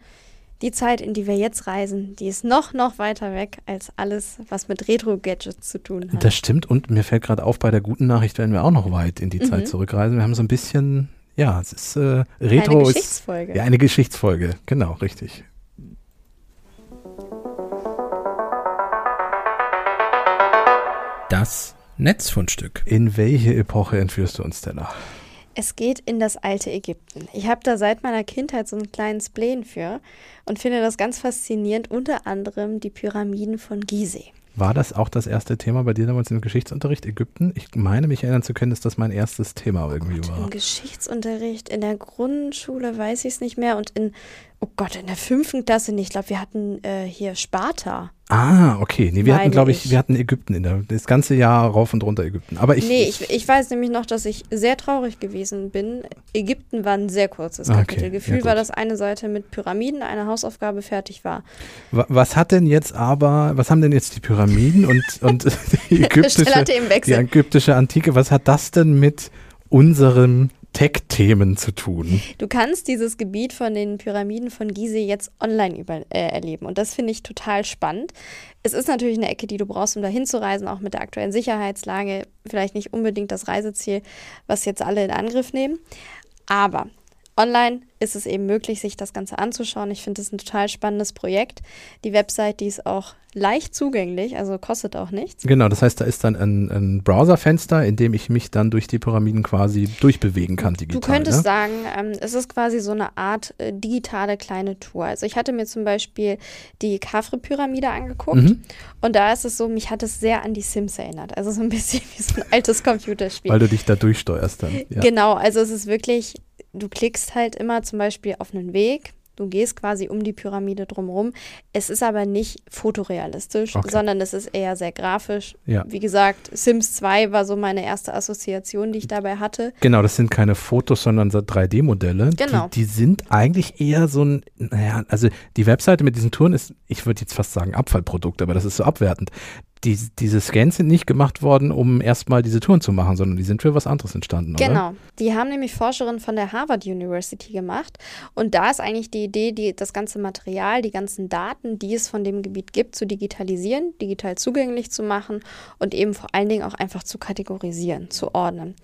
Die 0.60 0.72
Zeit, 0.72 1.00
in 1.00 1.14
die 1.14 1.28
wir 1.28 1.36
jetzt 1.36 1.68
reisen, 1.68 2.16
die 2.16 2.26
ist 2.26 2.42
noch, 2.42 2.72
noch 2.72 2.98
weiter 2.98 3.32
weg 3.32 3.58
als 3.66 3.92
alles, 3.96 4.38
was 4.48 4.66
mit 4.66 4.88
Retro-Gadgets 4.88 5.68
zu 5.68 5.80
tun 5.80 6.10
hat. 6.12 6.24
Das 6.24 6.34
stimmt 6.34 6.66
und 6.66 6.90
mir 6.90 7.04
fällt 7.04 7.22
gerade 7.22 7.44
auf, 7.44 7.60
bei 7.60 7.70
der 7.70 7.80
guten 7.80 8.08
Nachricht 8.08 8.38
werden 8.38 8.52
wir 8.52 8.64
auch 8.64 8.72
noch 8.72 8.90
weit 8.90 9.20
in 9.20 9.30
die 9.30 9.38
Mhm. 9.38 9.44
Zeit 9.44 9.68
zurückreisen. 9.68 10.16
Wir 10.16 10.24
haben 10.24 10.34
so 10.34 10.42
ein 10.42 10.48
bisschen, 10.48 11.10
ja, 11.36 11.60
es 11.60 11.72
ist 11.72 11.94
äh, 11.96 12.24
Retro 12.40 12.80
Eine 12.80 12.88
ist 12.88 12.94
Geschichtsfolge. 12.94 13.54
ja 13.56 13.62
eine 13.62 13.78
Geschichtsfolge, 13.78 14.54
genau, 14.66 14.94
richtig. 14.94 15.44
Das 21.28 21.74
Netzfundstück. 21.98 22.82
In 22.86 23.16
welche 23.16 23.54
Epoche 23.54 23.98
entführst 23.98 24.38
du 24.38 24.42
uns, 24.44 24.58
Stella? 24.58 24.88
Es 25.60 25.74
geht 25.74 25.98
in 25.98 26.20
das 26.20 26.36
alte 26.36 26.70
Ägypten. 26.70 27.26
Ich 27.32 27.48
habe 27.48 27.62
da 27.64 27.76
seit 27.76 28.04
meiner 28.04 28.22
Kindheit 28.22 28.68
so 28.68 28.76
einen 28.76 28.92
kleinen 28.92 29.20
Spleen 29.20 29.64
für 29.64 29.98
und 30.44 30.60
finde 30.60 30.80
das 30.80 30.96
ganz 30.96 31.18
faszinierend, 31.18 31.90
unter 31.90 32.28
anderem 32.28 32.78
die 32.78 32.90
Pyramiden 32.90 33.58
von 33.58 33.80
Gizeh. 33.80 34.32
War 34.54 34.72
das 34.72 34.92
auch 34.92 35.08
das 35.08 35.26
erste 35.26 35.58
Thema 35.58 35.82
bei 35.82 35.94
dir 35.94 36.06
damals 36.06 36.30
im 36.30 36.40
Geschichtsunterricht, 36.40 37.06
Ägypten? 37.06 37.52
Ich 37.56 37.74
meine 37.74 38.06
mich 38.06 38.22
erinnern 38.22 38.44
zu 38.44 38.54
können, 38.54 38.70
dass 38.70 38.78
das 38.80 38.98
mein 38.98 39.10
erstes 39.10 39.54
Thema 39.54 39.92
irgendwie 39.92 40.28
war. 40.28 40.44
Im 40.44 40.50
Geschichtsunterricht, 40.50 41.68
in 41.70 41.80
der 41.80 41.96
Grundschule 41.96 42.96
weiß 42.96 43.24
ich 43.24 43.34
es 43.34 43.40
nicht 43.40 43.58
mehr 43.58 43.78
und 43.78 43.90
in, 43.90 44.14
oh 44.60 44.68
Gott, 44.76 44.96
in 44.96 45.06
der 45.06 45.16
fünften 45.16 45.64
Klasse 45.64 45.92
nicht. 45.92 46.06
Ich 46.08 46.10
glaube, 46.10 46.30
wir 46.30 46.40
hatten 46.40 46.82
äh, 46.84 47.04
hier 47.06 47.34
Sparta. 47.34 48.10
Ah, 48.30 48.78
okay. 48.80 49.10
Nee, 49.12 49.24
wir 49.24 49.36
hatten, 49.36 49.50
glaube 49.50 49.70
ich, 49.70 49.86
ich. 49.86 49.90
wir 49.90 49.96
hatten 49.98 50.14
Ägypten 50.14 50.52
in 50.54 50.62
der, 50.62 50.82
das 50.86 51.06
ganze 51.06 51.34
Jahr 51.34 51.66
rauf 51.70 51.94
und 51.94 52.02
runter 52.04 52.24
Ägypten. 52.24 52.58
Aber 52.58 52.76
ich, 52.76 52.86
nee, 52.86 53.04
ich, 53.04 53.30
ich 53.30 53.48
weiß 53.48 53.70
nämlich 53.70 53.88
noch, 53.90 54.04
dass 54.04 54.26
ich 54.26 54.44
sehr 54.50 54.76
traurig 54.76 55.18
gewesen 55.18 55.70
bin. 55.70 56.02
Ägypten 56.34 56.84
war 56.84 56.92
ein 56.92 57.08
sehr 57.08 57.28
kurzes 57.28 57.70
Okay, 57.70 57.78
Kapitel. 57.78 58.02
ja 58.04 58.08
Gefühl 58.10 58.36
gut. 58.38 58.44
war 58.44 58.54
das 58.54 58.70
eine 58.70 58.98
Seite 58.98 59.28
mit 59.28 59.50
Pyramiden, 59.50 60.02
eine 60.02 60.26
Hausaufgabe 60.26 60.82
fertig 60.82 61.24
war. 61.24 61.42
Wa- 61.90 62.04
Was 62.10 62.36
hat 62.36 62.52
denn 62.52 62.66
jetzt 62.66 62.94
aber, 62.94 63.52
was 63.54 63.70
haben 63.70 63.80
denn 63.80 63.92
jetzt 63.92 64.14
die 64.16 64.20
Pyramiden 64.20 64.84
und, 64.84 65.02
und 65.22 65.44
die 65.90 66.04
ägyptische, 66.04 66.64
die 67.06 67.12
ägyptische 67.12 67.76
Antike, 67.76 68.14
was 68.14 68.30
hat 68.30 68.46
das 68.46 68.70
denn 68.72 69.00
mit 69.00 69.30
unseren 69.70 70.50
Tech-Themen 70.78 71.56
zu 71.56 71.72
tun? 71.72 72.22
Du 72.38 72.46
kannst 72.46 72.86
dieses 72.86 73.16
Gebiet 73.16 73.52
von 73.52 73.74
den 73.74 73.98
Pyramiden 73.98 74.48
von 74.48 74.68
Gizeh 74.68 75.04
jetzt 75.04 75.32
online 75.40 75.76
über, 75.76 76.02
äh, 76.10 76.28
erleben. 76.28 76.66
Und 76.66 76.78
das 76.78 76.94
finde 76.94 77.10
ich 77.10 77.24
total 77.24 77.64
spannend. 77.64 78.12
Es 78.62 78.74
ist 78.74 78.86
natürlich 78.86 79.18
eine 79.18 79.28
Ecke, 79.28 79.48
die 79.48 79.56
du 79.56 79.66
brauchst, 79.66 79.96
um 79.96 80.02
da 80.02 80.08
hinzureisen, 80.08 80.68
auch 80.68 80.78
mit 80.78 80.94
der 80.94 81.00
aktuellen 81.00 81.32
Sicherheitslage. 81.32 82.28
Vielleicht 82.48 82.76
nicht 82.76 82.92
unbedingt 82.92 83.32
das 83.32 83.48
Reiseziel, 83.48 84.02
was 84.46 84.66
jetzt 84.66 84.80
alle 84.80 85.04
in 85.04 85.10
Angriff 85.10 85.52
nehmen. 85.52 85.80
Aber 86.46 86.86
online 87.36 87.80
ist 87.98 88.14
es 88.14 88.26
eben 88.26 88.46
möglich, 88.46 88.80
sich 88.80 88.96
das 88.96 89.12
Ganze 89.12 89.40
anzuschauen. 89.40 89.90
Ich 89.90 90.02
finde 90.02 90.22
es 90.22 90.30
ein 90.30 90.38
total 90.38 90.68
spannendes 90.68 91.12
Projekt. 91.12 91.60
Die 92.04 92.12
Website, 92.12 92.60
die 92.60 92.66
ist 92.66 92.86
auch 92.86 93.16
leicht 93.34 93.74
zugänglich, 93.74 94.36
also 94.36 94.56
kostet 94.58 94.96
auch 94.96 95.10
nichts. 95.10 95.44
Genau, 95.44 95.68
das 95.68 95.82
heißt, 95.82 96.00
da 96.00 96.04
ist 96.04 96.24
dann 96.24 96.34
ein, 96.34 96.70
ein 96.70 97.02
Browserfenster, 97.02 97.84
in 97.84 97.96
dem 97.96 98.14
ich 98.14 98.30
mich 98.30 98.50
dann 98.50 98.70
durch 98.70 98.86
die 98.86 98.98
Pyramiden 98.98 99.42
quasi 99.42 99.88
durchbewegen 100.00 100.56
kann 100.56 100.74
digital. 100.74 101.00
Du 101.00 101.06
könntest 101.06 101.38
ne? 101.38 101.42
sagen, 101.42 101.72
ähm, 101.96 102.12
es 102.20 102.34
ist 102.34 102.48
quasi 102.48 102.80
so 102.80 102.92
eine 102.92 103.16
Art 103.18 103.54
äh, 103.58 103.72
digitale 103.72 104.36
kleine 104.38 104.78
Tour. 104.80 105.04
Also 105.04 105.26
ich 105.26 105.36
hatte 105.36 105.52
mir 105.52 105.66
zum 105.66 105.84
Beispiel 105.84 106.38
die 106.80 106.98
Khafre-Pyramide 106.98 107.88
angeguckt 107.90 108.38
Mhm. 108.42 108.62
und 109.02 109.14
da 109.14 109.32
ist 109.32 109.44
es 109.44 109.56
so, 109.56 109.68
mich 109.68 109.90
hat 109.90 110.02
es 110.02 110.20
sehr 110.20 110.42
an 110.44 110.54
die 110.54 110.62
Sims 110.62 110.98
erinnert. 110.98 111.36
Also 111.36 111.50
so 111.50 111.60
ein 111.60 111.68
bisschen 111.70 112.02
wie 112.16 112.22
so 112.22 112.40
ein 112.40 112.44
altes 112.50 112.82
Computerspiel. 112.82 113.50
Weil 113.50 113.58
du 113.58 113.68
dich 113.68 113.84
da 113.84 113.94
durchsteuerst 113.96 114.62
dann. 114.62 114.72
Ja. 114.88 115.00
Genau, 115.00 115.34
also 115.34 115.60
es 115.60 115.70
ist 115.70 115.86
wirklich, 115.86 116.34
du 116.72 116.88
klickst 116.88 117.34
halt 117.34 117.56
immer 117.56 117.82
zum 117.82 117.98
Beispiel 117.98 118.36
auf 118.38 118.54
einen 118.54 118.72
Weg. 118.72 119.12
Du 119.38 119.46
gehst 119.48 119.76
quasi 119.76 120.08
um 120.08 120.24
die 120.24 120.32
Pyramide 120.32 120.84
drumherum. 120.86 121.32
Es 121.72 121.90
ist 121.90 122.02
aber 122.02 122.26
nicht 122.26 122.58
fotorealistisch, 122.68 123.76
Okay. 123.76 123.88
sondern 123.90 124.20
es 124.20 124.34
ist 124.34 124.46
eher 124.48 124.74
sehr 124.74 124.90
grafisch. 124.90 125.54
Ja. 125.64 125.84
Wie 125.86 126.00
gesagt, 126.00 126.50
Sims 126.52 126.94
2 126.94 127.30
war 127.30 127.44
so 127.44 127.54
meine 127.54 127.84
erste 127.84 128.12
Assoziation, 128.14 128.92
die 128.92 128.98
ich 128.98 129.06
dabei 129.06 129.36
hatte. 129.36 129.72
Genau, 129.80 130.02
das 130.02 130.16
sind 130.16 130.30
keine 130.30 130.56
Fotos, 130.56 131.04
sondern 131.04 131.30
so 131.30 131.38
3D-Modelle. 131.38 132.30
Genau. 132.36 132.66
Die, 132.68 132.80
die 132.80 132.84
sind 132.84 133.30
eigentlich 133.30 133.80
eher 133.80 134.08
so 134.08 134.24
ein, 134.24 134.44
naja, 134.56 135.04
also 135.08 135.28
die 135.56 135.66
Webseite 135.66 136.02
mit 136.02 136.16
diesen 136.16 136.32
Touren 136.32 136.52
ist, 136.52 136.74
ich 136.88 137.06
würde 137.06 137.20
jetzt 137.20 137.34
fast 137.34 137.52
sagen 137.52 137.74
Abfallprodukt, 137.74 138.42
aber 138.42 138.54
das 138.54 138.64
ist 138.64 138.76
so 138.76 138.84
abwertend. 138.84 139.30
Die, 139.84 139.98
diese 140.18 140.40
Scans 140.40 140.76
sind 140.76 140.88
nicht 140.88 141.06
gemacht 141.06 141.42
worden, 141.42 141.70
um 141.70 142.00
erstmal 142.00 142.42
diese 142.42 142.60
Touren 142.60 142.80
zu 142.80 142.92
machen, 142.92 143.16
sondern 143.16 143.36
die 143.36 143.44
sind 143.44 143.62
für 143.62 143.74
was 143.74 143.86
anderes 143.86 144.14
entstanden, 144.14 144.54
oder? 144.54 144.66
Genau. 144.66 144.94
Die 145.18 145.34
haben 145.34 145.48
nämlich 145.48 145.74
Forscherinnen 145.74 146.20
von 146.20 146.36
der 146.36 146.52
Harvard 146.52 146.86
University 146.86 147.52
gemacht. 147.52 147.98
Und 148.34 148.54
da 148.54 148.70
ist 148.70 148.80
eigentlich 148.80 149.10
die 149.10 149.24
Idee, 149.24 149.52
die, 149.52 149.74
das 149.74 149.92
ganze 149.92 150.18
Material, 150.18 150.82
die 150.82 150.90
ganzen 150.90 151.28
Daten, 151.28 151.78
die 151.78 151.94
es 151.94 152.08
von 152.08 152.24
dem 152.24 152.42
Gebiet 152.42 152.72
gibt, 152.72 152.96
zu 152.96 153.06
digitalisieren, 153.06 153.94
digital 154.00 154.36
zugänglich 154.36 154.90
zu 154.90 155.02
machen 155.02 155.40
und 155.78 155.94
eben 155.94 156.14
vor 156.14 156.28
allen 156.32 156.48
Dingen 156.48 156.64
auch 156.64 156.74
einfach 156.74 157.02
zu 157.02 157.18
kategorisieren, 157.18 158.10
zu 158.10 158.34
ordnen. 158.34 158.74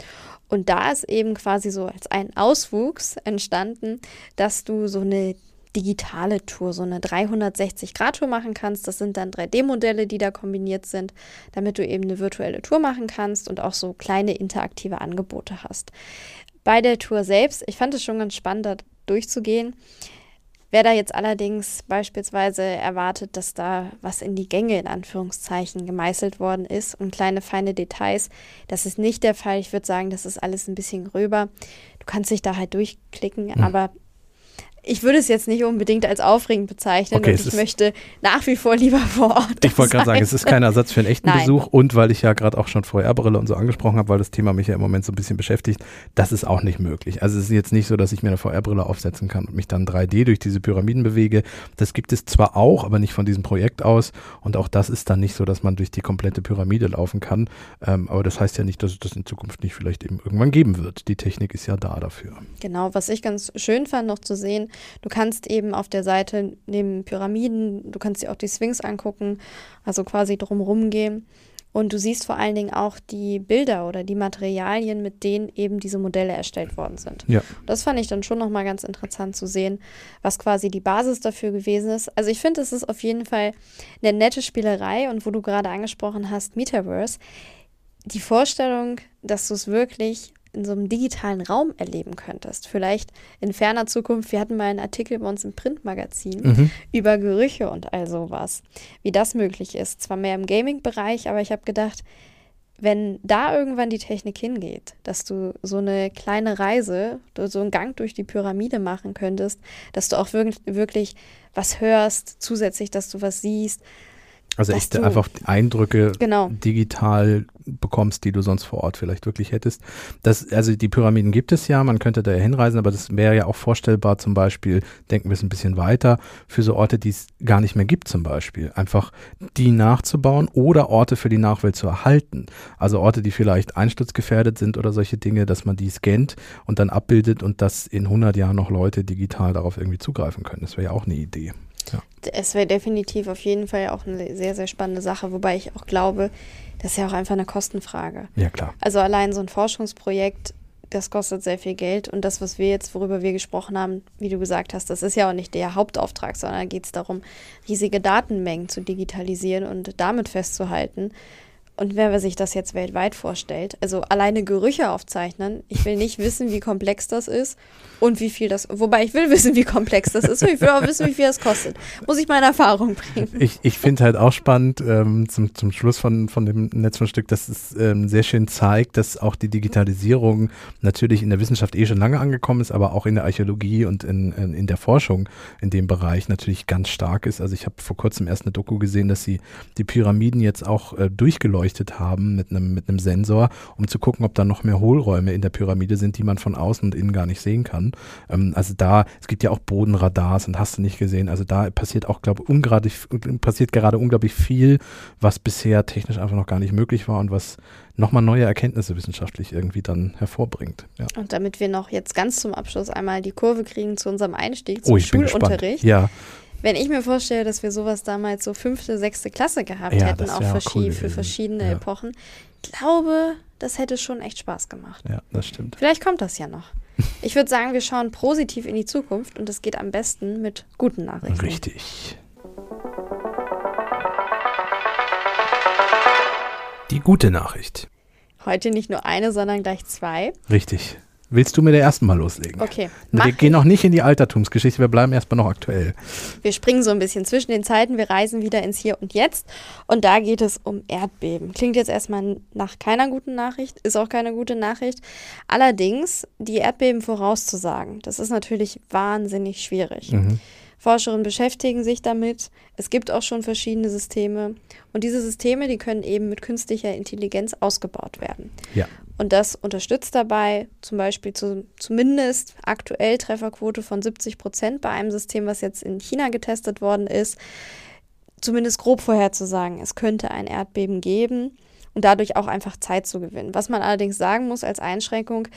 Und 0.48 0.68
da 0.68 0.90
ist 0.92 1.04
eben 1.04 1.34
quasi 1.34 1.70
so 1.70 1.86
als 1.86 2.06
ein 2.08 2.36
Auswuchs 2.36 3.16
entstanden, 3.24 4.00
dass 4.36 4.64
du 4.64 4.86
so 4.86 5.00
eine 5.00 5.34
digitale 5.76 6.44
Tour, 6.46 6.72
so 6.72 6.82
eine 6.82 6.98
360-Grad-Tour 7.00 8.28
machen 8.28 8.54
kannst. 8.54 8.86
Das 8.88 8.98
sind 8.98 9.16
dann 9.16 9.30
3D-Modelle, 9.30 10.06
die 10.06 10.18
da 10.18 10.30
kombiniert 10.30 10.86
sind, 10.86 11.12
damit 11.52 11.78
du 11.78 11.86
eben 11.86 12.04
eine 12.04 12.18
virtuelle 12.18 12.62
Tour 12.62 12.78
machen 12.78 13.06
kannst 13.06 13.48
und 13.48 13.60
auch 13.60 13.72
so 13.72 13.92
kleine 13.92 14.34
interaktive 14.34 15.00
Angebote 15.00 15.62
hast. 15.64 15.92
Bei 16.62 16.80
der 16.80 16.98
Tour 16.98 17.24
selbst, 17.24 17.64
ich 17.66 17.76
fand 17.76 17.94
es 17.94 18.02
schon 18.02 18.18
ganz 18.18 18.34
spannend, 18.34 18.66
da 18.66 18.76
durchzugehen. 19.06 19.76
Wer 20.70 20.82
da 20.82 20.90
jetzt 20.90 21.14
allerdings 21.14 21.84
beispielsweise 21.86 22.62
erwartet, 22.62 23.36
dass 23.36 23.54
da 23.54 23.92
was 24.00 24.22
in 24.22 24.34
die 24.34 24.48
Gänge 24.48 24.76
in 24.76 24.88
Anführungszeichen 24.88 25.86
gemeißelt 25.86 26.40
worden 26.40 26.64
ist 26.64 26.96
und 26.96 27.12
kleine 27.12 27.42
feine 27.42 27.74
Details, 27.74 28.28
das 28.66 28.84
ist 28.84 28.98
nicht 28.98 29.22
der 29.22 29.34
Fall. 29.36 29.60
Ich 29.60 29.72
würde 29.72 29.86
sagen, 29.86 30.10
das 30.10 30.26
ist 30.26 30.42
alles 30.42 30.66
ein 30.66 30.74
bisschen 30.74 31.04
gröber. 31.04 31.48
Du 32.00 32.06
kannst 32.06 32.32
dich 32.32 32.42
da 32.42 32.56
halt 32.56 32.74
durchklicken, 32.74 33.54
Hm. 33.54 33.62
aber 33.62 33.90
ich 34.86 35.02
würde 35.02 35.18
es 35.18 35.28
jetzt 35.28 35.48
nicht 35.48 35.64
unbedingt 35.64 36.06
als 36.06 36.20
aufregend 36.20 36.68
bezeichnen 36.68 37.18
Okay, 37.18 37.32
und 37.32 37.46
ich 37.46 37.52
möchte 37.54 37.92
nach 38.22 38.46
wie 38.46 38.56
vor 38.56 38.76
lieber 38.76 38.98
vor 38.98 39.36
Ort. 39.36 39.64
Ich 39.64 39.76
wollte 39.78 39.92
gerade 39.92 40.06
sagen, 40.06 40.22
es 40.22 40.32
ist 40.32 40.46
kein 40.46 40.62
Ersatz 40.62 40.92
für 40.92 41.00
einen 41.00 41.08
echten 41.08 41.28
Nein. 41.28 41.40
Besuch 41.40 41.66
und 41.66 41.94
weil 41.94 42.10
ich 42.10 42.22
ja 42.22 42.32
gerade 42.32 42.58
auch 42.58 42.68
schon 42.68 42.84
VR-Brille 42.84 43.38
und 43.38 43.46
so 43.46 43.54
angesprochen 43.54 43.98
habe, 43.98 44.08
weil 44.08 44.18
das 44.18 44.30
Thema 44.30 44.52
mich 44.52 44.66
ja 44.66 44.74
im 44.74 44.80
Moment 44.80 45.04
so 45.04 45.12
ein 45.12 45.14
bisschen 45.14 45.36
beschäftigt, 45.36 45.84
das 46.14 46.32
ist 46.32 46.44
auch 46.44 46.62
nicht 46.62 46.78
möglich. 46.78 47.22
Also 47.22 47.38
es 47.38 47.44
ist 47.44 47.50
jetzt 47.50 47.72
nicht 47.72 47.86
so, 47.86 47.96
dass 47.96 48.12
ich 48.12 48.22
mir 48.22 48.28
eine 48.28 48.36
VR-Brille 48.36 48.84
aufsetzen 48.84 49.28
kann 49.28 49.46
und 49.46 49.54
mich 49.54 49.68
dann 49.68 49.86
3D 49.86 50.24
durch 50.24 50.38
diese 50.38 50.60
Pyramiden 50.60 51.02
bewege. 51.02 51.42
Das 51.76 51.94
gibt 51.94 52.12
es 52.12 52.24
zwar 52.26 52.56
auch, 52.56 52.84
aber 52.84 52.98
nicht 52.98 53.12
von 53.12 53.24
diesem 53.24 53.42
Projekt 53.42 53.82
aus 53.82 54.12
und 54.40 54.56
auch 54.56 54.68
das 54.68 54.90
ist 54.90 55.10
dann 55.10 55.20
nicht 55.20 55.34
so, 55.34 55.44
dass 55.44 55.62
man 55.62 55.76
durch 55.76 55.90
die 55.90 56.00
komplette 56.00 56.42
Pyramide 56.42 56.88
laufen 56.88 57.20
kann. 57.20 57.48
Ähm, 57.84 58.08
aber 58.08 58.22
das 58.22 58.40
heißt 58.40 58.58
ja 58.58 58.64
nicht, 58.64 58.82
dass 58.82 58.92
es 58.92 58.98
das 58.98 59.12
in 59.12 59.24
Zukunft 59.24 59.62
nicht 59.62 59.74
vielleicht 59.74 60.04
eben 60.04 60.20
irgendwann 60.24 60.50
geben 60.50 60.78
wird. 60.78 61.08
Die 61.08 61.16
Technik 61.16 61.54
ist 61.54 61.66
ja 61.66 61.76
da 61.76 61.98
dafür. 62.00 62.34
Genau, 62.60 62.94
was 62.94 63.08
ich 63.08 63.22
ganz 63.22 63.52
schön 63.56 63.86
fand 63.86 64.08
noch 64.08 64.18
zu 64.18 64.36
sehen, 64.36 64.70
du 65.02 65.08
kannst 65.08 65.46
eben 65.46 65.74
auf 65.74 65.88
der 65.88 66.04
Seite 66.04 66.56
neben 66.66 67.04
Pyramiden, 67.04 67.90
du 67.90 67.98
kannst 67.98 68.22
dir 68.22 68.30
auch 68.30 68.36
die 68.36 68.48
Sphinx 68.48 68.80
angucken, 68.80 69.38
also 69.84 70.04
quasi 70.04 70.36
drumherum 70.36 70.90
gehen. 70.90 71.26
Und 71.74 71.92
du 71.92 71.98
siehst 71.98 72.26
vor 72.26 72.36
allen 72.36 72.54
Dingen 72.54 72.72
auch 72.72 73.00
die 73.00 73.40
Bilder 73.40 73.88
oder 73.88 74.04
die 74.04 74.14
Materialien, 74.14 75.02
mit 75.02 75.24
denen 75.24 75.50
eben 75.56 75.80
diese 75.80 75.98
Modelle 75.98 76.32
erstellt 76.32 76.76
worden 76.76 76.98
sind. 76.98 77.24
Ja. 77.26 77.42
Das 77.66 77.82
fand 77.82 77.98
ich 77.98 78.06
dann 78.06 78.22
schon 78.22 78.38
nochmal 78.38 78.64
ganz 78.64 78.84
interessant 78.84 79.34
zu 79.34 79.48
sehen, 79.48 79.80
was 80.22 80.38
quasi 80.38 80.68
die 80.68 80.78
Basis 80.78 81.18
dafür 81.18 81.50
gewesen 81.50 81.90
ist. 81.90 82.16
Also 82.16 82.30
ich 82.30 82.38
finde, 82.38 82.60
es 82.60 82.72
ist 82.72 82.88
auf 82.88 83.02
jeden 83.02 83.26
Fall 83.26 83.52
eine 84.00 84.16
nette 84.16 84.40
Spielerei 84.40 85.10
und 85.10 85.26
wo 85.26 85.32
du 85.32 85.42
gerade 85.42 85.68
angesprochen 85.68 86.30
hast, 86.30 86.54
Metaverse, 86.54 87.18
die 88.04 88.20
Vorstellung, 88.20 89.00
dass 89.22 89.48
du 89.48 89.54
es 89.54 89.66
wirklich 89.66 90.33
in 90.54 90.64
so 90.64 90.72
einem 90.72 90.88
digitalen 90.88 91.40
Raum 91.40 91.74
erleben 91.76 92.16
könntest. 92.16 92.68
Vielleicht 92.68 93.10
in 93.40 93.52
ferner 93.52 93.86
Zukunft, 93.86 94.32
wir 94.32 94.40
hatten 94.40 94.56
mal 94.56 94.64
einen 94.64 94.80
Artikel 94.80 95.18
bei 95.18 95.28
uns 95.28 95.44
im 95.44 95.52
Printmagazin 95.52 96.40
mhm. 96.42 96.70
über 96.92 97.18
Gerüche 97.18 97.70
und 97.70 97.92
all 97.92 98.06
sowas, 98.06 98.62
wie 99.02 99.12
das 99.12 99.34
möglich 99.34 99.74
ist. 99.74 100.00
Zwar 100.00 100.16
mehr 100.16 100.34
im 100.34 100.46
Gaming-Bereich, 100.46 101.28
aber 101.28 101.40
ich 101.40 101.52
habe 101.52 101.62
gedacht, 101.64 102.04
wenn 102.78 103.20
da 103.22 103.56
irgendwann 103.56 103.90
die 103.90 103.98
Technik 103.98 104.36
hingeht, 104.36 104.94
dass 105.04 105.24
du 105.24 105.54
so 105.62 105.78
eine 105.78 106.10
kleine 106.10 106.58
Reise, 106.58 107.20
so 107.36 107.60
einen 107.60 107.70
Gang 107.70 107.96
durch 107.96 108.14
die 108.14 108.24
Pyramide 108.24 108.78
machen 108.78 109.14
könntest, 109.14 109.60
dass 109.92 110.08
du 110.08 110.18
auch 110.18 110.32
wirklich, 110.32 110.60
wirklich 110.66 111.14
was 111.54 111.80
hörst, 111.80 112.42
zusätzlich, 112.42 112.90
dass 112.90 113.10
du 113.10 113.22
was 113.22 113.40
siehst, 113.40 113.82
also 114.56 114.72
echt 114.72 114.96
einfach 114.96 115.28
Eindrücke 115.44 116.12
genau. 116.18 116.48
digital 116.48 117.46
bekommst, 117.66 118.24
die 118.24 118.32
du 118.32 118.42
sonst 118.42 118.64
vor 118.64 118.84
Ort 118.84 118.96
vielleicht 118.96 119.26
wirklich 119.26 119.52
hättest. 119.52 119.80
Das, 120.22 120.52
also 120.52 120.76
die 120.76 120.88
Pyramiden 120.88 121.32
gibt 121.32 121.50
es 121.52 121.66
ja, 121.66 121.82
man 121.82 121.98
könnte 121.98 122.22
da 122.22 122.32
ja 122.32 122.38
hinreisen, 122.38 122.78
aber 122.78 122.90
das 122.90 123.16
wäre 123.16 123.34
ja 123.34 123.46
auch 123.46 123.56
vorstellbar, 123.56 124.18
zum 124.18 124.34
Beispiel, 124.34 124.82
denken 125.10 125.30
wir 125.30 125.34
es 125.34 125.42
ein 125.42 125.48
bisschen 125.48 125.76
weiter, 125.76 126.18
für 126.46 126.62
so 126.62 126.76
Orte, 126.76 126.98
die 126.98 127.08
es 127.08 127.26
gar 127.44 127.60
nicht 127.60 127.74
mehr 127.74 127.84
gibt, 127.84 128.08
zum 128.08 128.22
Beispiel. 128.22 128.70
Einfach 128.74 129.12
die 129.56 129.70
nachzubauen 129.70 130.48
oder 130.52 130.90
Orte 130.90 131.16
für 131.16 131.28
die 131.28 131.38
Nachwelt 131.38 131.76
zu 131.76 131.86
erhalten. 131.86 132.46
Also 132.78 133.00
Orte, 133.00 133.22
die 133.22 133.30
vielleicht 133.30 133.76
einsturzgefährdet 133.76 134.58
sind 134.58 134.76
oder 134.76 134.92
solche 134.92 135.16
Dinge, 135.16 135.46
dass 135.46 135.64
man 135.64 135.76
die 135.76 135.90
scannt 135.90 136.36
und 136.66 136.78
dann 136.78 136.90
abbildet 136.90 137.42
und 137.42 137.62
dass 137.62 137.86
in 137.86 138.04
100 138.04 138.36
Jahren 138.36 138.56
noch 138.56 138.70
Leute 138.70 139.04
digital 139.04 139.52
darauf 139.52 139.78
irgendwie 139.78 139.98
zugreifen 139.98 140.44
können. 140.44 140.62
Das 140.62 140.76
wäre 140.76 140.84
ja 140.84 140.90
auch 140.90 141.06
eine 141.06 141.14
Idee. 141.14 141.52
Ja. 141.92 142.02
Es 142.32 142.54
wäre 142.54 142.66
definitiv 142.66 143.28
auf 143.28 143.40
jeden 143.40 143.68
Fall 143.68 143.88
auch 143.88 144.06
eine 144.06 144.34
sehr, 144.36 144.54
sehr 144.54 144.66
spannende 144.66 145.02
Sache, 145.02 145.32
wobei 145.32 145.56
ich 145.56 145.76
auch 145.76 145.86
glaube, 145.86 146.30
das 146.80 146.92
ist 146.92 146.96
ja 146.98 147.06
auch 147.06 147.12
einfach 147.12 147.34
eine 147.34 147.44
Kostenfrage. 147.44 148.28
Ja, 148.36 148.50
klar. 148.50 148.74
Also 148.80 149.00
allein 149.00 149.32
so 149.32 149.40
ein 149.40 149.48
Forschungsprojekt, 149.48 150.54
das 150.90 151.10
kostet 151.10 151.42
sehr 151.42 151.58
viel 151.58 151.74
Geld 151.74 152.08
und 152.08 152.24
das, 152.24 152.40
was 152.40 152.58
wir 152.58 152.68
jetzt, 152.68 152.94
worüber 152.94 153.22
wir 153.22 153.32
gesprochen 153.32 153.78
haben, 153.78 154.02
wie 154.18 154.28
du 154.28 154.38
gesagt 154.38 154.74
hast, 154.74 154.90
das 154.90 155.02
ist 155.02 155.16
ja 155.16 155.28
auch 155.28 155.34
nicht 155.34 155.54
der 155.54 155.74
Hauptauftrag, 155.74 156.36
sondern 156.36 156.60
da 156.60 156.64
geht 156.66 156.86
es 156.86 156.92
darum, 156.92 157.22
riesige 157.68 158.00
Datenmengen 158.00 158.68
zu 158.68 158.80
digitalisieren 158.80 159.64
und 159.64 159.98
damit 159.98 160.28
festzuhalten, 160.28 161.10
und 161.76 161.96
wenn 161.96 162.12
man 162.12 162.20
sich 162.20 162.36
das 162.36 162.54
jetzt 162.54 162.74
weltweit 162.74 163.16
vorstellt, 163.16 163.76
also 163.80 164.02
alleine 164.02 164.44
Gerüche 164.44 164.90
aufzeichnen, 164.90 165.64
ich 165.68 165.84
will 165.84 165.96
nicht 165.96 166.18
wissen, 166.20 166.52
wie 166.52 166.60
komplex 166.60 167.08
das 167.08 167.26
ist 167.26 167.58
und 167.98 168.20
wie 168.20 168.30
viel 168.30 168.48
das, 168.48 168.68
wobei 168.70 169.02
ich 169.02 169.12
will 169.12 169.28
wissen, 169.30 169.56
wie 169.56 169.64
komplex 169.64 170.12
das 170.12 170.24
ist 170.24 170.42
und 170.42 170.50
ich 170.50 170.60
will 170.60 170.68
auch 170.68 170.86
wissen, 170.86 171.06
wie 171.08 171.14
viel 171.14 171.26
das 171.26 171.40
kostet. 171.40 171.76
Muss 172.06 172.18
ich 172.18 172.28
meine 172.28 172.46
Erfahrung 172.46 172.94
bringen. 172.94 173.28
Ich, 173.40 173.58
ich 173.62 173.76
finde 173.78 174.04
halt 174.04 174.14
auch 174.14 174.32
spannend 174.32 174.80
ähm, 174.86 175.28
zum, 175.28 175.52
zum 175.54 175.72
Schluss 175.72 175.98
von, 175.98 176.28
von 176.28 176.46
dem 176.46 176.70
Netzwerkstück, 176.72 177.26
dass 177.26 177.48
es 177.48 177.74
ähm, 177.76 178.08
sehr 178.08 178.22
schön 178.22 178.46
zeigt, 178.46 178.96
dass 178.96 179.16
auch 179.16 179.34
die 179.34 179.48
Digitalisierung 179.48 180.50
natürlich 180.80 181.24
in 181.24 181.30
der 181.30 181.40
Wissenschaft 181.40 181.74
eh 181.74 181.86
schon 181.86 181.98
lange 181.98 182.20
angekommen 182.20 182.60
ist, 182.60 182.70
aber 182.70 182.92
auch 182.92 183.06
in 183.06 183.16
der 183.16 183.24
Archäologie 183.24 183.84
und 183.84 184.04
in, 184.04 184.30
in, 184.32 184.54
in 184.54 184.68
der 184.68 184.76
Forschung 184.76 185.28
in 185.60 185.70
dem 185.70 185.88
Bereich 185.88 186.28
natürlich 186.28 186.68
ganz 186.68 186.88
stark 186.88 187.26
ist. 187.26 187.40
Also 187.40 187.54
ich 187.54 187.66
habe 187.66 187.74
vor 187.78 187.96
kurzem 187.96 188.28
erst 188.28 188.42
eine 188.42 188.52
Doku 188.52 188.78
gesehen, 188.78 189.08
dass 189.08 189.24
sie 189.24 189.40
die 189.76 189.84
Pyramiden 189.84 190.40
jetzt 190.40 190.64
auch 190.64 190.96
äh, 190.96 191.10
durchgeleuchtet 191.10 191.63
beleuchtet 191.64 191.98
haben 191.98 192.36
mit 192.36 192.50
einem, 192.50 192.74
mit 192.74 192.88
einem 192.88 192.98
Sensor, 192.98 193.48
um 193.76 193.88
zu 193.88 193.98
gucken, 193.98 194.26
ob 194.26 194.34
da 194.34 194.44
noch 194.44 194.64
mehr 194.64 194.80
Hohlräume 194.80 195.32
in 195.32 195.40
der 195.40 195.48
Pyramide 195.48 195.96
sind, 195.96 196.18
die 196.18 196.22
man 196.22 196.36
von 196.36 196.54
außen 196.54 196.84
und 196.84 196.94
innen 196.94 197.12
gar 197.12 197.24
nicht 197.24 197.40
sehen 197.40 197.64
kann. 197.64 197.92
Ähm, 198.28 198.52
also 198.54 198.74
da, 198.76 199.06
es 199.20 199.28
gibt 199.28 199.42
ja 199.42 199.50
auch 199.50 199.58
Bodenradars 199.58 200.46
und 200.46 200.58
hast 200.58 200.76
du 200.76 200.82
nicht 200.82 200.98
gesehen. 200.98 201.30
Also 201.30 201.44
da 201.44 201.70
passiert 201.70 202.06
auch, 202.06 202.20
glaube 202.20 202.44
ich, 202.84 203.40
passiert 203.40 203.72
gerade 203.72 203.96
unglaublich 203.96 204.34
viel, 204.34 204.78
was 205.20 205.38
bisher 205.38 205.86
technisch 205.86 206.18
einfach 206.18 206.36
noch 206.36 206.46
gar 206.46 206.58
nicht 206.58 206.72
möglich 206.72 207.08
war 207.08 207.18
und 207.18 207.30
was 207.30 207.56
nochmal 207.96 208.22
neue 208.22 208.44
Erkenntnisse 208.44 208.94
wissenschaftlich 208.94 209.52
irgendwie 209.52 209.80
dann 209.80 210.14
hervorbringt. 210.18 210.86
Ja. 210.98 211.06
Und 211.16 211.32
damit 211.32 211.60
wir 211.60 211.68
noch 211.68 211.90
jetzt 211.90 212.14
ganz 212.14 212.36
zum 212.36 212.52
Abschluss 212.52 212.90
einmal 212.90 213.22
die 213.22 213.32
Kurve 213.32 213.64
kriegen 213.64 213.96
zu 213.96 214.10
unserem 214.10 214.34
Einstieg 214.34 214.84
zum 214.84 214.94
oh, 214.94 214.98
Schulunterricht. 214.98 215.84
Ja. 215.84 216.10
Wenn 216.64 216.76
ich 216.76 216.88
mir 216.88 217.02
vorstelle, 217.02 217.44
dass 217.44 217.62
wir 217.62 217.70
sowas 217.70 218.04
damals 218.04 218.42
so 218.42 218.54
fünfte, 218.54 218.96
sechste 218.96 219.30
Klasse 219.30 219.64
gehabt 219.64 219.96
ja, 219.96 220.06
hätten, 220.06 220.30
auch 220.30 220.42
für, 220.42 220.78
cool 220.78 220.92
für 220.92 221.10
verschiedene 221.10 221.64
ja. 221.64 221.72
Epochen, 221.72 222.12
glaube, 222.62 223.34
das 223.58 223.76
hätte 223.76 223.98
schon 223.98 224.22
echt 224.22 224.38
Spaß 224.38 224.70
gemacht. 224.70 225.04
Ja, 225.06 225.20
das 225.30 225.46
stimmt. 225.46 225.76
Vielleicht 225.76 226.02
kommt 226.02 226.22
das 226.22 226.38
ja 226.38 226.46
noch. 226.46 226.70
Ich 227.20 227.34
würde 227.34 227.50
sagen, 227.50 227.74
wir 227.74 227.82
schauen 227.82 228.12
positiv 228.12 228.64
in 228.64 228.76
die 228.76 228.86
Zukunft 228.86 229.38
und 229.38 229.46
es 229.50 229.60
geht 229.60 229.76
am 229.76 229.90
besten 229.90 230.40
mit 230.40 230.64
guten 230.78 231.04
Nachrichten. 231.04 231.38
Richtig. 231.38 232.16
Die 236.90 237.00
gute 237.00 237.30
Nachricht. 237.30 237.88
Heute 238.46 238.70
nicht 238.70 238.88
nur 238.88 239.04
eine, 239.04 239.32
sondern 239.32 239.62
gleich 239.62 239.84
zwei. 239.84 240.32
Richtig. 240.48 240.96
Willst 241.34 241.56
du 241.56 241.62
mit 241.62 241.74
der 241.74 241.80
ersten 241.80 242.06
mal 242.06 242.16
loslegen? 242.16 242.60
Okay. 242.60 242.90
Wir 243.10 243.32
gehen 243.32 243.50
noch 243.50 243.64
nicht 243.64 243.82
in 243.82 243.90
die 243.90 244.02
Altertumsgeschichte, 244.02 244.78
wir 244.78 244.86
bleiben 244.86 245.12
erstmal 245.12 245.38
noch 245.38 245.50
aktuell. 245.50 245.94
Wir 246.42 246.52
springen 246.52 246.84
so 246.84 246.90
ein 246.90 247.00
bisschen 247.00 247.24
zwischen 247.24 247.50
den 247.50 247.64
Zeiten, 247.64 247.98
wir 247.98 248.08
reisen 248.08 248.40
wieder 248.40 248.62
ins 248.62 248.78
Hier 248.78 248.98
und 249.00 249.14
Jetzt 249.14 249.46
und 249.88 250.04
da 250.04 250.20
geht 250.20 250.40
es 250.40 250.60
um 250.62 250.84
Erdbeben. 250.86 251.52
Klingt 251.52 251.74
jetzt 251.74 251.90
erstmal 251.90 252.36
nach 252.52 252.78
keiner 252.78 253.08
guten 253.08 253.34
Nachricht, 253.34 253.80
ist 253.80 253.96
auch 253.96 254.08
keine 254.08 254.32
gute 254.32 254.54
Nachricht. 254.54 255.00
Allerdings, 255.48 256.24
die 256.38 256.58
Erdbeben 256.58 257.02
vorauszusagen, 257.02 257.98
das 258.02 258.20
ist 258.20 258.30
natürlich 258.30 258.78
wahnsinnig 258.90 259.64
schwierig. 259.64 260.12
Mhm. 260.12 260.38
Forscherinnen 260.78 261.22
beschäftigen 261.22 261.82
sich 261.82 262.02
damit. 262.02 262.50
Es 262.76 262.90
gibt 262.90 263.10
auch 263.10 263.22
schon 263.22 263.42
verschiedene 263.42 263.88
Systeme. 263.88 264.54
Und 264.92 265.02
diese 265.02 265.22
Systeme, 265.22 265.66
die 265.66 265.78
können 265.78 266.02
eben 266.02 266.28
mit 266.28 266.42
künstlicher 266.42 266.94
Intelligenz 266.94 267.54
ausgebaut 267.58 268.20
werden. 268.20 268.50
Ja. 268.74 268.86
Und 269.16 269.32
das 269.32 269.54
unterstützt 269.54 270.14
dabei 270.14 270.68
zum 270.80 270.98
Beispiel 270.98 271.32
zu, 271.32 271.66
zumindest 271.78 272.56
aktuell 272.64 273.18
Trefferquote 273.18 273.82
von 273.82 274.02
70 274.02 274.38
Prozent 274.38 274.80
bei 274.80 274.90
einem 274.90 275.10
System, 275.10 275.46
was 275.46 275.60
jetzt 275.60 275.82
in 275.82 276.00
China 276.00 276.30
getestet 276.30 276.80
worden 276.80 277.06
ist, 277.06 277.38
zumindest 278.40 278.78
grob 278.78 279.00
vorherzusagen, 279.00 279.80
es 279.80 279.94
könnte 279.94 280.30
ein 280.30 280.46
Erdbeben 280.46 281.00
geben 281.00 281.56
und 281.94 282.04
dadurch 282.04 282.36
auch 282.36 282.48
einfach 282.48 282.76
Zeit 282.76 283.06
zu 283.06 283.20
gewinnen. 283.20 283.54
Was 283.54 283.68
man 283.68 283.82
allerdings 283.82 284.18
sagen 284.18 284.48
muss 284.48 284.64
als 284.64 284.80
Einschränkung, 284.80 285.48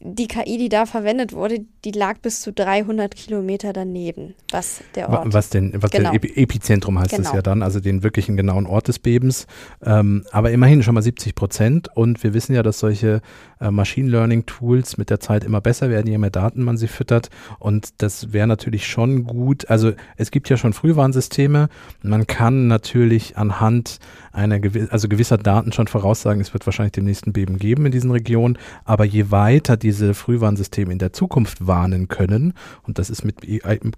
die 0.00 0.28
KI, 0.28 0.58
die 0.58 0.68
da 0.68 0.84
verwendet 0.84 1.32
wurde, 1.32 1.64
die 1.84 1.90
lag 1.90 2.18
bis 2.18 2.40
zu 2.42 2.52
300 2.52 3.14
Kilometer 3.14 3.72
daneben, 3.72 4.34
was 4.50 4.82
der 4.94 5.08
Ort. 5.08 5.32
Was 5.32 5.48
denn, 5.48 5.72
was 5.76 5.90
genau. 5.90 6.12
der 6.12 6.36
Epizentrum 6.36 6.98
heißt 6.98 7.10
genau. 7.10 7.30
es 7.30 7.34
ja 7.34 7.40
dann, 7.40 7.62
also 7.62 7.80
den 7.80 8.02
wirklichen 8.02 8.36
genauen 8.36 8.66
Ort 8.66 8.88
des 8.88 8.98
Bebens. 8.98 9.46
Ähm, 9.82 10.24
aber 10.32 10.50
immerhin 10.50 10.82
schon 10.82 10.94
mal 10.94 11.02
70 11.02 11.34
Prozent. 11.34 11.88
Und 11.94 12.22
wir 12.22 12.34
wissen 12.34 12.54
ja, 12.54 12.62
dass 12.62 12.78
solche 12.78 13.22
äh, 13.60 13.70
Machine 13.70 14.08
Learning 14.08 14.46
Tools 14.46 14.98
mit 14.98 15.10
der 15.10 15.20
Zeit 15.20 15.44
immer 15.44 15.60
besser 15.60 15.90
werden, 15.90 16.06
je 16.06 16.18
mehr 16.18 16.30
Daten 16.30 16.62
man 16.62 16.76
sie 16.76 16.88
füttert. 16.88 17.30
Und 17.58 18.02
das 18.02 18.32
wäre 18.32 18.46
natürlich 18.46 18.86
schon 18.86 19.24
gut. 19.24 19.68
Also 19.70 19.92
es 20.16 20.30
gibt 20.30 20.48
ja 20.48 20.56
schon 20.56 20.72
Frühwarnsysteme. 20.72 21.68
Man 22.02 22.26
kann 22.26 22.66
natürlich 22.66 23.36
anhand 23.36 23.98
einer 24.32 24.60
gewiss, 24.60 24.90
also 24.90 25.08
gewisser 25.08 25.38
Daten 25.38 25.72
schon 25.72 25.86
voraussagen, 25.88 26.40
es 26.40 26.52
wird 26.52 26.66
wahrscheinlich 26.66 26.92
den 26.92 27.04
nächsten 27.04 27.32
Beben 27.32 27.58
geben 27.58 27.86
in 27.86 27.92
diesen 27.92 28.10
Regionen. 28.10 28.58
Aber 28.84 29.04
je 29.04 29.30
weiter 29.30 29.76
diese 29.76 30.14
Frühwarnsysteme 30.14 30.92
in 30.92 30.98
der 30.98 31.12
Zukunft 31.12 31.66
warnen 31.66 32.08
können, 32.08 32.52
und 32.82 32.98
das 32.98 33.10
ist 33.10 33.24
mit 33.24 33.40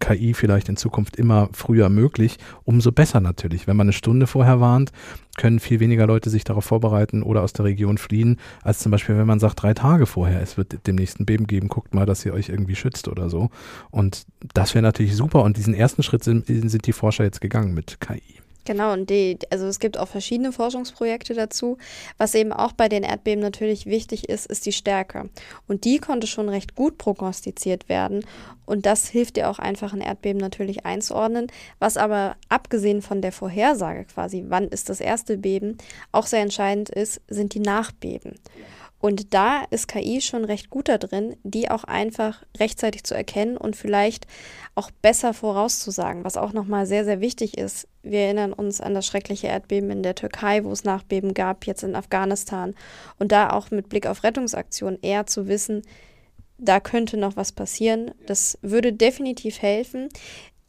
KI 0.00 0.34
vielleicht 0.34 0.68
in 0.68 0.76
Zukunft 0.76 1.16
immer 1.16 1.48
früher 1.52 1.88
möglich, 1.88 2.38
umso 2.64 2.92
besser 2.92 3.20
natürlich. 3.20 3.66
Wenn 3.66 3.76
man 3.76 3.86
eine 3.86 3.92
Stunde 3.92 4.26
vorher 4.26 4.60
warnt, 4.60 4.92
können 5.38 5.60
viel 5.60 5.80
weniger 5.80 6.06
Leute 6.06 6.28
sich 6.28 6.44
darauf 6.44 6.66
vorbereiten 6.66 7.22
oder 7.22 7.42
aus 7.42 7.54
der 7.54 7.64
Region 7.64 7.96
fliehen, 7.96 8.36
als 8.62 8.80
zum 8.80 8.92
Beispiel, 8.92 9.16
wenn 9.16 9.26
man 9.26 9.40
sagt, 9.40 9.62
drei 9.62 9.72
Tage 9.72 10.04
vorher, 10.04 10.42
es 10.42 10.58
wird 10.58 10.86
dem 10.86 10.96
nächsten 10.96 11.24
Beben 11.24 11.46
geben, 11.46 11.68
guckt 11.68 11.94
mal, 11.94 12.04
dass 12.04 12.26
ihr 12.26 12.34
euch 12.34 12.50
irgendwie 12.50 12.76
schützt 12.76 13.08
oder 13.08 13.30
so. 13.30 13.48
Und 13.90 14.26
das 14.52 14.74
wäre 14.74 14.82
natürlich 14.82 15.16
super. 15.16 15.42
Und 15.42 15.56
diesen 15.56 15.72
ersten 15.72 16.02
Schritt 16.02 16.24
sind, 16.24 16.46
sind 16.46 16.86
die 16.86 16.92
Forscher 16.92 17.24
jetzt 17.24 17.40
gegangen 17.40 17.72
mit 17.72 18.00
KI. 18.00 18.22
Genau, 18.64 18.92
und 18.92 19.08
die, 19.08 19.38
also 19.50 19.66
es 19.66 19.78
gibt 19.78 19.96
auch 19.96 20.08
verschiedene 20.08 20.52
Forschungsprojekte 20.52 21.32
dazu. 21.32 21.78
Was 22.18 22.34
eben 22.34 22.52
auch 22.52 22.72
bei 22.72 22.88
den 22.88 23.02
Erdbeben 23.02 23.40
natürlich 23.42 23.86
wichtig 23.86 24.28
ist, 24.28 24.46
ist 24.46 24.66
die 24.66 24.72
Stärke. 24.72 25.30
Und 25.66 25.84
die 25.84 25.98
konnte 25.98 26.26
schon 26.26 26.50
recht 26.50 26.74
gut 26.74 26.98
prognostiziert 26.98 27.88
werden. 27.88 28.26
Und 28.66 28.84
das 28.84 29.08
hilft 29.08 29.36
dir 29.36 29.48
auch 29.48 29.58
einfach, 29.58 29.94
ein 29.94 30.02
Erdbeben 30.02 30.38
natürlich 30.38 30.84
einzuordnen. 30.84 31.46
Was 31.78 31.96
aber 31.96 32.36
abgesehen 32.50 33.00
von 33.00 33.22
der 33.22 33.32
Vorhersage 33.32 34.04
quasi, 34.04 34.44
wann 34.48 34.68
ist 34.68 34.90
das 34.90 35.00
erste 35.00 35.38
Beben, 35.38 35.78
auch 36.12 36.26
sehr 36.26 36.42
entscheidend 36.42 36.90
ist, 36.90 37.22
sind 37.28 37.54
die 37.54 37.60
Nachbeben. 37.60 38.34
Und 39.00 39.32
da 39.32 39.64
ist 39.70 39.86
KI 39.86 40.20
schon 40.20 40.44
recht 40.44 40.70
gut 40.70 40.88
da 40.88 40.98
drin, 40.98 41.36
die 41.44 41.70
auch 41.70 41.84
einfach 41.84 42.42
rechtzeitig 42.58 43.04
zu 43.04 43.14
erkennen 43.14 43.56
und 43.56 43.76
vielleicht 43.76 44.26
auch 44.74 44.90
besser 44.90 45.34
vorauszusagen, 45.34 46.24
was 46.24 46.36
auch 46.36 46.52
nochmal 46.52 46.84
sehr, 46.86 47.04
sehr 47.04 47.20
wichtig 47.20 47.56
ist. 47.56 47.86
Wir 48.02 48.20
erinnern 48.20 48.52
uns 48.52 48.80
an 48.80 48.94
das 48.94 49.06
schreckliche 49.06 49.46
Erdbeben 49.46 49.90
in 49.90 50.02
der 50.02 50.16
Türkei, 50.16 50.64
wo 50.64 50.72
es 50.72 50.84
Nachbeben 50.84 51.34
gab, 51.34 51.66
jetzt 51.66 51.84
in 51.84 51.94
Afghanistan. 51.94 52.74
Und 53.18 53.30
da 53.30 53.50
auch 53.50 53.70
mit 53.70 53.88
Blick 53.88 54.06
auf 54.06 54.24
Rettungsaktionen 54.24 54.98
eher 55.00 55.26
zu 55.26 55.46
wissen, 55.46 55.82
da 56.58 56.80
könnte 56.80 57.16
noch 57.16 57.36
was 57.36 57.52
passieren. 57.52 58.10
Das 58.26 58.58
würde 58.62 58.92
definitiv 58.92 59.62
helfen. 59.62 60.08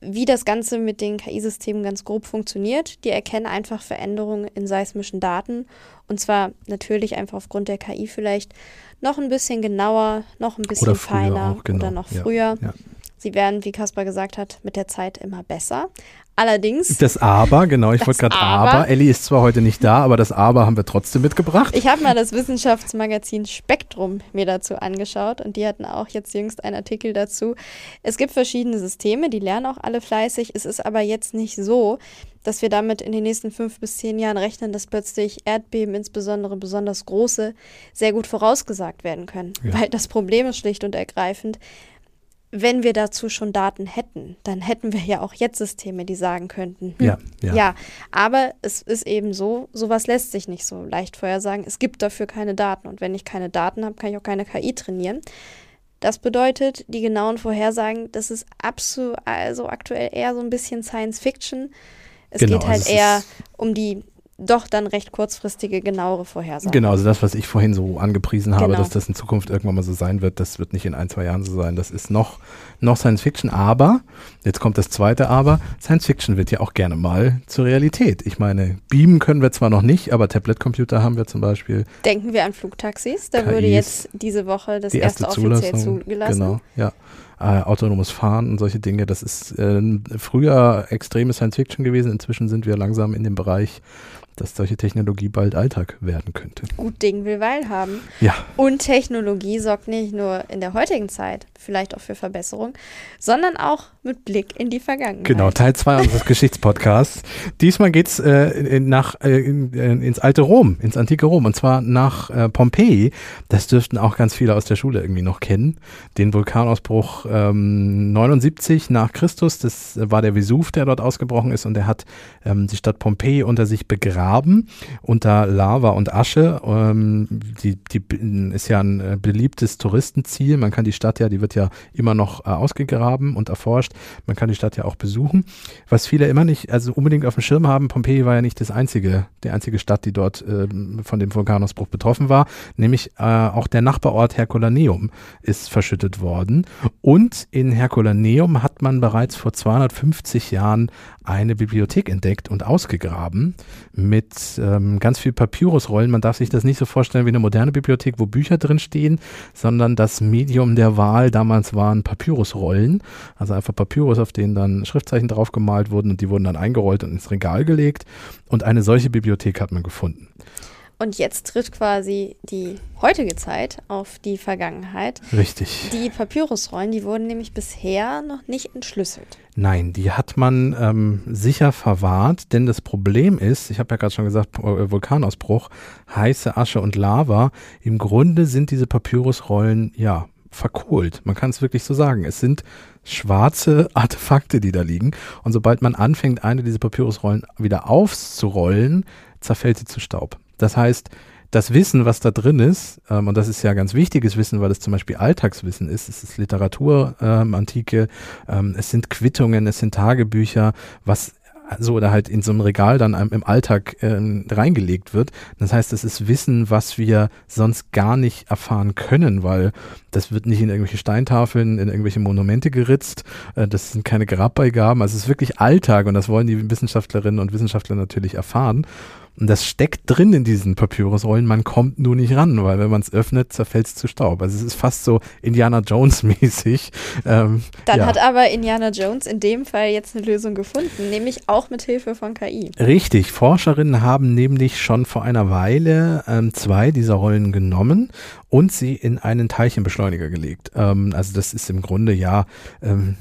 Wie 0.02 0.26
das 0.26 0.46
Ganze 0.46 0.78
mit 0.78 1.02
den 1.02 1.18
KI-Systemen 1.18 1.84
ganz 1.84 2.06
grob 2.06 2.26
funktioniert. 2.26 3.04
Die 3.04 3.10
erkennen 3.10 3.46
einfach 3.46 3.82
Veränderungen 3.82 4.50
in 4.56 4.66
seismischen 4.66 5.20
Daten 5.20 5.66
und 6.08 6.20
zwar 6.20 6.52
natürlich 6.68 7.18
einfach 7.18 7.38
aufgrund 7.38 7.68
der 7.68 7.78
KI 7.78 8.08
vielleicht 8.08 8.54
noch 9.02 9.18
ein 9.18 9.30
bisschen 9.30 9.62
genauer, 9.62 10.24
noch 10.40 10.58
ein 10.58 10.64
bisschen 10.64 10.96
feiner 10.96 11.56
auch, 11.58 11.64
genau. 11.64 11.80
oder 11.80 11.92
noch 11.92 12.12
ja, 12.12 12.22
früher. 12.22 12.58
Ja. 12.62 12.74
Sie 13.18 13.34
werden, 13.34 13.66
wie 13.66 13.74
Kaspar 13.74 14.06
gesagt 14.06 14.38
hat, 14.38 14.60
mit 14.64 14.78
der 14.78 14.88
Zeit 14.88 15.18
immer 15.18 15.44
besser. 15.44 15.90
Allerdings. 16.40 16.98
Das 17.00 17.18
Aber, 17.18 17.68
genau, 17.68 17.92
ich 17.92 18.08
wollte 18.08 18.22
gerade 18.22 18.38
Aber. 18.38 18.72
aber. 18.72 18.88
Ellie 18.88 19.12
ist 19.12 19.26
zwar 19.26 19.42
heute 19.42 19.60
nicht 19.60 19.84
da, 19.84 19.98
aber 19.98 20.16
das 20.16 20.32
Aber 20.32 20.66
haben 20.66 20.78
wir 20.78 20.86
trotzdem 20.86 21.22
mitgebracht. 21.22 21.76
Ich 21.76 21.86
habe 21.86 22.02
mal 22.02 22.16
das 22.16 22.32
Wissenschaftsmagazin 22.32 23.46
Spektrum 23.46 24.20
mir 24.32 24.46
dazu 24.46 24.78
angeschaut 24.78 25.42
und 25.42 25.58
die 25.58 25.68
hatten 25.68 25.84
auch 25.84 26.08
jetzt 26.08 26.34
jüngst 26.34 26.64
einen 26.64 26.78
Artikel 26.78 27.12
dazu. 27.12 27.56
Es 28.04 28.16
gibt 28.16 28.32
verschiedene 28.32 28.80
Systeme, 28.80 29.30
die 29.30 29.40
lernen 29.40 29.66
auch 29.66 29.80
alle 29.82 30.00
fleißig. 30.00 30.52
Es 30.54 30.64
ist 30.64 30.86
aber 30.86 31.02
jetzt 31.02 31.34
nicht 31.34 31.58
so, 31.58 32.00
dass 32.46 32.62
wir 32.62 32.70
damit 32.70 33.02
in 33.02 33.12
den 33.12 33.24
nächsten 33.24 33.52
fünf 33.52 33.82
bis 33.82 33.98
zehn 33.98 34.18
Jahren 34.18 34.38
rechnen, 34.38 34.72
dass 34.72 34.88
plötzlich 34.88 35.40
Erdbeben, 35.44 35.94
insbesondere 35.94 36.56
besonders 36.56 37.06
große, 37.06 37.54
sehr 37.92 38.14
gut 38.14 38.28
vorausgesagt 38.28 39.04
werden 39.04 39.26
können. 39.26 39.52
Ja. 39.62 39.78
Weil 39.78 39.90
das 39.90 40.08
Problem 40.08 40.46
ist 40.46 40.56
schlicht 40.56 40.86
und 40.86 40.96
ergreifend, 40.96 41.60
wenn 42.52 42.82
wir 42.82 42.94
dazu 42.94 43.30
schon 43.30 43.54
Daten 43.54 43.86
hätten, 43.86 44.36
dann 44.44 44.62
hätten 44.62 44.92
wir 44.92 45.02
ja 45.02 45.22
auch 45.22 45.34
jetzt 45.34 45.58
Systeme, 45.60 46.04
die 46.04 46.16
sagen 46.16 46.48
könnten, 46.48 46.96
hm, 46.98 47.06
ja, 47.06 47.18
ja. 47.42 47.54
ja, 47.54 47.76
aber 48.12 48.54
es 48.62 48.82
ist 48.82 49.06
eben 49.06 49.34
so, 49.34 49.70
sowas 49.72 50.08
lässt 50.08 50.32
sich 50.32 50.48
nicht 50.48 50.66
so 50.66 50.84
leicht 50.84 51.16
vorhersagen. 51.16 51.64
Es 51.66 51.78
gibt 51.78 52.02
dafür 52.02 52.26
keine 52.26 52.56
Daten 52.56 52.88
und 52.88 53.02
wenn 53.02 53.14
ich 53.14 53.24
keine 53.24 53.50
Daten 53.50 53.86
habe, 53.86 53.96
kann 53.96 54.10
ich 54.10 54.18
auch 54.18 54.24
keine 54.24 54.46
KI 54.46 54.74
trainieren. 54.74 55.22
Das 56.00 56.18
bedeutet, 56.18 56.86
die 56.88 57.02
genauen 57.02 57.38
Vorhersagen, 57.38 58.12
das 58.12 58.32
ist 58.32 58.46
absolut, 58.62 59.18
also 59.26 59.68
aktuell 59.68 60.10
eher 60.14 60.34
so 60.34 60.40
ein 60.40 60.50
bisschen 60.50 60.82
Science 60.82 61.20
Fiction. 61.20 61.72
Es 62.32 62.40
genau, 62.40 62.58
geht 62.58 62.68
halt 62.68 62.80
also 62.80 62.92
eher 62.92 63.24
um 63.58 63.74
die 63.74 64.04
doch 64.40 64.68
dann 64.68 64.88
recht 64.88 65.12
kurzfristige, 65.12 65.82
genauere 65.82 66.26
Vorhersagen. 66.26 66.72
Genau, 66.72 66.92
also 66.92 67.04
das, 67.04 67.22
was 67.22 67.36
ich 67.36 67.48
vorhin 67.48 67.74
so 67.74 67.98
angepriesen 67.98 68.56
habe, 68.56 68.68
genau. 68.68 68.78
dass 68.78 68.90
das 68.90 69.08
in 69.08 69.16
Zukunft 69.16 69.50
irgendwann 69.50 69.76
mal 69.76 69.84
so 69.84 69.94
sein 69.94 70.22
wird, 70.22 70.40
das 70.40 70.60
wird 70.60 70.74
nicht 70.74 70.86
in 70.86 70.96
ein, 70.96 71.10
zwei 71.10 71.26
Jahren 71.26 71.44
so 71.44 71.56
sein. 71.56 71.76
Das 71.76 71.92
ist 71.92 72.10
noch, 72.10 72.40
noch 72.80 72.98
Science 72.98 73.22
Fiction, 73.22 73.50
aber, 73.50 74.02
jetzt 74.46 74.60
kommt 74.60 74.78
das 74.78 74.90
zweite 74.90 75.30
Aber, 75.30 75.60
Science 75.82 76.06
Fiction 76.06 76.38
wird 76.38 76.52
ja 76.52 76.62
auch 76.62 76.74
gerne 76.74 76.96
mal 76.96 77.42
zur 77.48 77.66
Realität. 77.66 78.26
Ich 78.26 78.40
meine, 78.40 78.78
beamen 78.90 79.20
können 79.20 79.42
wir 79.42 79.52
zwar 79.52 79.70
noch 79.70 79.82
nicht, 79.82 80.14
aber 80.14 80.30
Tablet-Computer 80.30 81.04
haben 81.04 81.18
wir 81.18 81.28
zum 81.28 81.42
Beispiel. 81.42 81.84
Denken 82.06 82.34
wir 82.34 82.46
an 82.46 82.54
Flugtaxis, 82.54 83.30
da 83.30 83.42
KIs, 83.42 83.52
würde 83.52 83.68
jetzt 83.68 84.10
diese 84.14 84.46
Woche 84.46 84.80
das 84.80 84.94
die 84.94 85.00
erste, 85.00 85.26
erste 85.26 85.42
offiziell 85.42 85.76
zugelassen. 85.76 86.40
Genau, 86.40 86.62
ja. 86.76 86.94
Äh, 87.42 87.62
autonomes 87.62 88.12
Fahren 88.12 88.50
und 88.50 88.58
solche 88.58 88.80
Dinge. 88.80 89.06
Das 89.06 89.24
ist 89.24 89.58
äh, 89.58 89.82
früher 90.18 90.88
extreme 90.90 91.32
Science 91.32 91.56
Fiction 91.56 91.86
gewesen. 91.86 92.12
Inzwischen 92.12 92.50
sind 92.50 92.66
wir 92.66 92.76
langsam 92.76 93.14
in 93.14 93.24
dem 93.24 93.36
Bereich 93.36 93.82
dass 94.40 94.56
solche 94.56 94.78
Technologie 94.78 95.30
bald 95.30 95.56
Alltag 95.56 95.98
werden 96.00 96.34
könnte. 96.34 96.64
Gut 96.78 97.02
Ding 97.02 97.26
will 97.26 97.40
Weil 97.40 97.70
haben. 97.70 98.02
Ja. 98.22 98.34
Und 98.58 98.80
Technologie 98.80 99.60
sorgt 99.60 99.88
nicht 99.88 100.14
nur 100.14 100.44
in 100.50 100.62
der 100.62 100.74
heutigen 100.74 101.10
Zeit 101.10 101.46
vielleicht 101.60 101.96
auch 101.96 102.00
für 102.00 102.16
Verbesserung, 102.16 102.74
sondern 103.20 103.58
auch 103.58 103.86
mit 104.02 104.24
Blick 104.24 104.60
in 104.60 104.70
die 104.70 104.80
Vergangenheit. 104.80 105.26
Genau, 105.26 105.52
Teil 105.52 105.74
2 105.74 106.02
unseres 106.02 106.26
Geschichtspodcasts. 106.26 107.22
Diesmal 107.60 107.92
geht 107.92 108.08
es 108.08 108.20
äh, 108.20 108.80
nach, 108.80 109.16
äh, 109.22 109.40
in, 109.40 109.74
äh, 109.74 109.92
ins 109.92 110.20
alte 110.20 110.42
Rom, 110.42 110.78
ins 110.82 110.96
antike 110.96 111.26
Rom, 111.26 111.46
und 111.46 111.56
zwar 111.56 111.82
nach 111.82 112.30
äh, 112.30 112.50
Pompeji. 112.50 113.12
Das 113.50 113.68
dürften 113.68 113.98
auch 113.98 114.16
ganz 114.16 114.34
viele 114.34 114.56
aus 114.56 114.66
der 114.66 114.78
Schule 114.78 115.02
irgendwie 115.02 115.22
noch 115.22 115.42
kennen. 115.42 115.78
Den 116.18 116.34
Vulkanausbruch 116.34 117.26
ähm, 117.30 118.14
79 118.14 118.90
nach 118.90 119.12
Christus, 119.12 119.60
das 119.60 120.00
war 120.02 120.22
der 120.22 120.36
Vesuv, 120.36 120.72
der 120.72 120.86
dort 120.86 121.02
ausgebrochen 121.02 121.52
ist, 121.52 121.66
und 121.66 121.76
er 121.76 121.86
hat 121.86 122.06
ähm, 122.46 122.68
die 122.68 122.78
Stadt 122.78 123.00
Pompeji 123.00 123.44
unter 123.44 123.66
sich 123.66 123.88
begraben, 123.88 124.29
unter 125.02 125.46
Lava 125.46 125.90
und 125.90 126.14
Asche. 126.14 126.62
Ähm, 126.64 127.28
die, 127.64 127.78
die 127.78 128.02
ist 128.54 128.68
ja 128.68 128.80
ein 128.80 129.00
äh, 129.00 129.18
beliebtes 129.22 129.78
Touristenziel. 129.78 130.58
Man 130.58 130.72
kann 130.72 130.86
die 130.86 130.92
Stadt 130.92 131.20
ja, 131.20 131.30
die 131.30 131.42
wird 131.42 131.56
ja 131.56 131.70
immer 131.94 132.14
noch 132.14 132.46
äh, 132.46 132.50
ausgegraben 132.50 133.36
und 133.36 133.50
erforscht. 133.50 133.94
Man 134.26 134.36
kann 134.36 134.50
die 134.50 134.56
Stadt 134.56 134.78
ja 134.78 134.86
auch 134.86 134.96
besuchen. 134.96 135.46
Was 135.88 136.08
viele 136.08 136.28
immer 136.28 136.46
nicht, 136.46 136.72
also 136.72 136.94
unbedingt 136.94 137.26
auf 137.26 137.36
dem 137.36 137.42
Schirm 137.42 137.68
haben, 137.68 137.88
Pompeji 137.88 138.26
war 138.26 138.36
ja 138.36 138.42
nicht 138.42 138.60
das 138.62 138.72
einzige, 138.72 139.26
die 139.44 139.50
einzige 139.50 139.80
Stadt, 139.80 140.06
die 140.06 140.14
dort 140.14 140.42
äh, 140.42 140.68
von 141.04 141.20
dem 141.20 141.34
Vulkanausbruch 141.34 141.88
betroffen 141.88 142.30
war, 142.30 142.46
nämlich 142.78 143.12
äh, 143.18 143.24
auch 143.24 143.68
der 143.68 143.82
Nachbarort 143.82 144.38
Herculaneum 144.38 145.12
ist 145.42 145.70
verschüttet 145.70 146.22
worden. 146.22 146.66
Und 147.02 147.48
in 147.52 147.72
Herculaneum 147.72 148.64
hat 148.64 148.82
man 148.82 149.02
bereits 149.02 149.36
vor 149.36 149.54
250 149.54 150.52
Jahren 150.52 150.92
eine 151.24 151.56
Bibliothek 151.56 152.10
entdeckt 152.10 152.50
und 152.50 152.66
ausgegraben 152.66 153.56
mit 154.10 154.60
ähm, 154.60 155.00
ganz 155.00 155.20
viel 155.20 155.32
Papyrusrollen. 155.32 156.12
Man 156.12 156.22
darf 156.22 156.38
sich 156.38 156.50
das 156.50 156.64
nicht 156.64 156.78
so 156.78 156.86
vorstellen 156.86 157.26
wie 157.26 157.30
eine 157.30 157.40
moderne 157.40 157.72
Bibliothek, 157.72 158.16
wo 158.18 158.26
Bücher 158.26 158.58
drin 158.58 158.80
stehen, 158.80 159.20
sondern 159.54 159.96
das 159.96 160.20
Medium 160.20 160.76
der 160.76 160.98
Wahl 160.98 161.32
damals 161.32 161.74
waren 161.74 162.04
Papyrusrollen. 162.04 163.02
Also 163.36 163.54
einfach 163.54 163.76
Papyrus, 163.76 164.20
auf 164.20 164.32
denen 164.32 164.56
dann 164.56 164.86
Schriftzeichen 164.86 165.28
draufgemalt 165.28 165.92
wurden 165.92 166.12
und 166.12 166.22
die 166.22 166.30
wurden 166.30 166.44
dann 166.44 166.58
eingerollt 166.58 167.04
und 167.04 167.12
ins 167.12 167.32
Regal 167.32 167.64
gelegt. 167.64 168.06
Und 168.48 168.64
eine 168.64 168.82
solche 168.82 169.10
Bibliothek 169.10 169.62
hat 169.62 169.72
man 169.72 169.84
gefunden. 169.84 170.28
Und 171.02 171.18
jetzt 171.18 171.48
trifft 171.48 171.72
quasi 171.72 172.36
die 172.44 172.76
heutige 173.02 173.34
Zeit 173.38 173.78
auf 173.88 174.20
die 174.20 174.38
Vergangenheit. 174.38 175.22
Richtig. 175.32 175.90
Die 175.94 176.10
Papyrusrollen, 176.10 176.92
die 176.92 177.06
wurden 177.06 177.26
nämlich 177.26 177.54
bisher 177.54 178.22
noch 178.22 178.46
nicht 178.48 178.76
entschlüsselt. 178.76 179.38
Nein, 179.56 179.94
die 179.94 180.12
hat 180.12 180.36
man 180.36 180.76
ähm, 180.78 181.22
sicher 181.26 181.72
verwahrt, 181.72 182.52
denn 182.52 182.66
das 182.66 182.82
Problem 182.82 183.40
ist, 183.40 183.72
ich 183.72 183.80
habe 183.80 183.94
ja 183.94 183.98
gerade 183.98 184.14
schon 184.14 184.26
gesagt, 184.26 184.60
äh, 184.60 184.92
Vulkanausbruch, 184.92 185.70
heiße 186.14 186.58
Asche 186.58 186.82
und 186.82 186.98
Lava. 186.98 187.52
Im 187.80 187.98
Grunde 187.98 188.46
sind 188.46 188.70
diese 188.70 188.86
Papyrusrollen 188.86 189.94
ja 189.96 190.28
verkohlt. 190.52 191.22
Man 191.24 191.36
kann 191.36 191.52
es 191.52 191.62
wirklich 191.62 191.84
so 191.84 191.94
sagen. 191.94 192.26
Es 192.26 192.42
sind 192.42 192.64
schwarze 193.06 193.88
Artefakte, 193.94 194.60
die 194.60 194.74
da 194.74 194.82
liegen. 194.82 195.12
Und 195.44 195.54
sobald 195.54 195.82
man 195.82 195.96
anfängt, 195.96 196.44
eine 196.44 196.62
dieser 196.62 196.80
Papyrusrollen 196.80 197.44
wieder 197.58 197.90
aufzurollen, 197.90 199.06
zerfällt 199.40 199.78
sie 199.78 199.86
zu 199.86 200.02
Staub. 200.02 200.38
Das 200.60 200.78
heißt, 200.78 201.10
das 201.52 201.74
Wissen, 201.74 202.06
was 202.06 202.20
da 202.20 202.30
drin 202.30 202.60
ist, 202.60 203.02
ähm, 203.10 203.28
und 203.28 203.36
das 203.36 203.48
ist 203.48 203.64
ja 203.64 203.74
ganz 203.74 203.96
wichtiges 203.96 204.38
Wissen, 204.38 204.62
weil 204.62 204.70
es 204.70 204.80
zum 204.80 204.92
Beispiel 204.92 205.16
Alltagswissen 205.16 205.90
ist, 205.90 206.08
es 206.08 206.24
ist 206.24 206.38
Literatur, 206.38 207.16
ähm, 207.22 207.56
Antike, 207.56 208.08
ähm, 208.48 208.76
es 208.78 208.92
sind 208.92 209.10
Quittungen, 209.10 209.66
es 209.66 209.80
sind 209.80 209.96
Tagebücher, 209.96 210.74
was 211.06 211.34
so 211.78 211.94
oder 211.94 212.12
halt 212.12 212.30
in 212.30 212.42
so 212.42 212.52
einem 212.52 212.62
Regal 212.62 212.98
dann 212.98 213.14
im 213.14 213.44
Alltag 213.44 213.98
äh, 214.02 214.18
reingelegt 214.50 215.14
wird. 215.14 215.32
Das 215.60 215.72
heißt, 215.72 215.94
es 215.94 216.04
ist 216.04 216.28
Wissen, 216.28 216.70
was 216.70 216.98
wir 216.98 217.30
sonst 217.48 217.92
gar 217.92 218.18
nicht 218.18 218.50
erfahren 218.50 218.96
können, 218.96 219.44
weil 219.44 219.72
das 220.12 220.32
wird 220.32 220.46
nicht 220.46 220.62
in 220.62 220.70
irgendwelche 220.70 220.98
Steintafeln, 220.98 221.78
in 221.78 221.88
irgendwelche 221.90 222.20
Monumente 222.20 222.72
geritzt. 222.72 223.24
Äh, 223.56 223.68
das 223.68 223.92
sind 223.92 224.04
keine 224.04 224.26
Grabbeigaben. 224.26 225.02
Also 225.02 225.16
es 225.16 225.24
ist 225.24 225.30
wirklich 225.30 225.60
Alltag 225.60 226.08
und 226.08 226.16
das 226.16 226.30
wollen 226.30 226.48
die 226.48 226.72
Wissenschaftlerinnen 226.72 227.40
und 227.40 227.54
Wissenschaftler 227.54 227.96
natürlich 227.96 228.34
erfahren. 228.34 228.88
Und 229.40 229.48
das 229.48 229.66
steckt 229.66 230.02
drin 230.06 230.34
in 230.34 230.44
diesen 230.44 230.76
Papyrusrollen, 230.76 231.46
man 231.46 231.64
kommt 231.64 231.98
nur 231.98 232.16
nicht 232.16 232.36
ran, 232.36 232.62
weil 232.64 232.78
wenn 232.78 232.90
man 232.90 233.02
es 233.02 233.14
öffnet, 233.14 233.54
zerfällt 233.54 233.88
es 233.88 233.96
zu 233.96 234.08
Staub. 234.08 234.42
Also 234.42 234.58
es 234.58 234.64
ist 234.64 234.76
fast 234.76 235.06
so 235.06 235.22
Indiana 235.42 235.80
Jones 235.80 236.24
mäßig. 236.24 236.92
Ähm, 237.26 237.64
Dann 237.86 238.00
ja. 238.00 238.06
hat 238.06 238.18
aber 238.18 238.50
Indiana 238.50 238.90
Jones 238.90 239.28
in 239.28 239.40
dem 239.40 239.66
Fall 239.66 239.90
jetzt 239.90 240.16
eine 240.16 240.26
Lösung 240.26 240.56
gefunden, 240.56 241.10
nämlich 241.10 241.48
auch 241.48 241.70
mit 241.70 241.84
Hilfe 241.84 242.16
von 242.16 242.34
KI. 242.34 242.72
Richtig, 242.80 243.32
Forscherinnen 243.32 244.02
haben 244.02 244.36
nämlich 244.36 244.82
schon 244.82 245.06
vor 245.06 245.24
einer 245.24 245.50
Weile 245.50 246.24
ähm, 246.28 246.54
zwei 246.54 246.92
dieser 246.92 247.14
Rollen 247.14 247.52
genommen 247.54 248.10
und 248.50 248.72
sie 248.72 248.96
in 248.96 249.20
einen 249.20 249.48
Teilchenbeschleuniger 249.48 250.30
gelegt. 250.30 250.72
Ähm, 250.76 251.14
also 251.16 251.34
das 251.34 251.54
ist 251.54 251.70
im 251.70 251.82
Grunde 251.82 252.14
ja 252.14 252.46
ähm, 252.82 253.16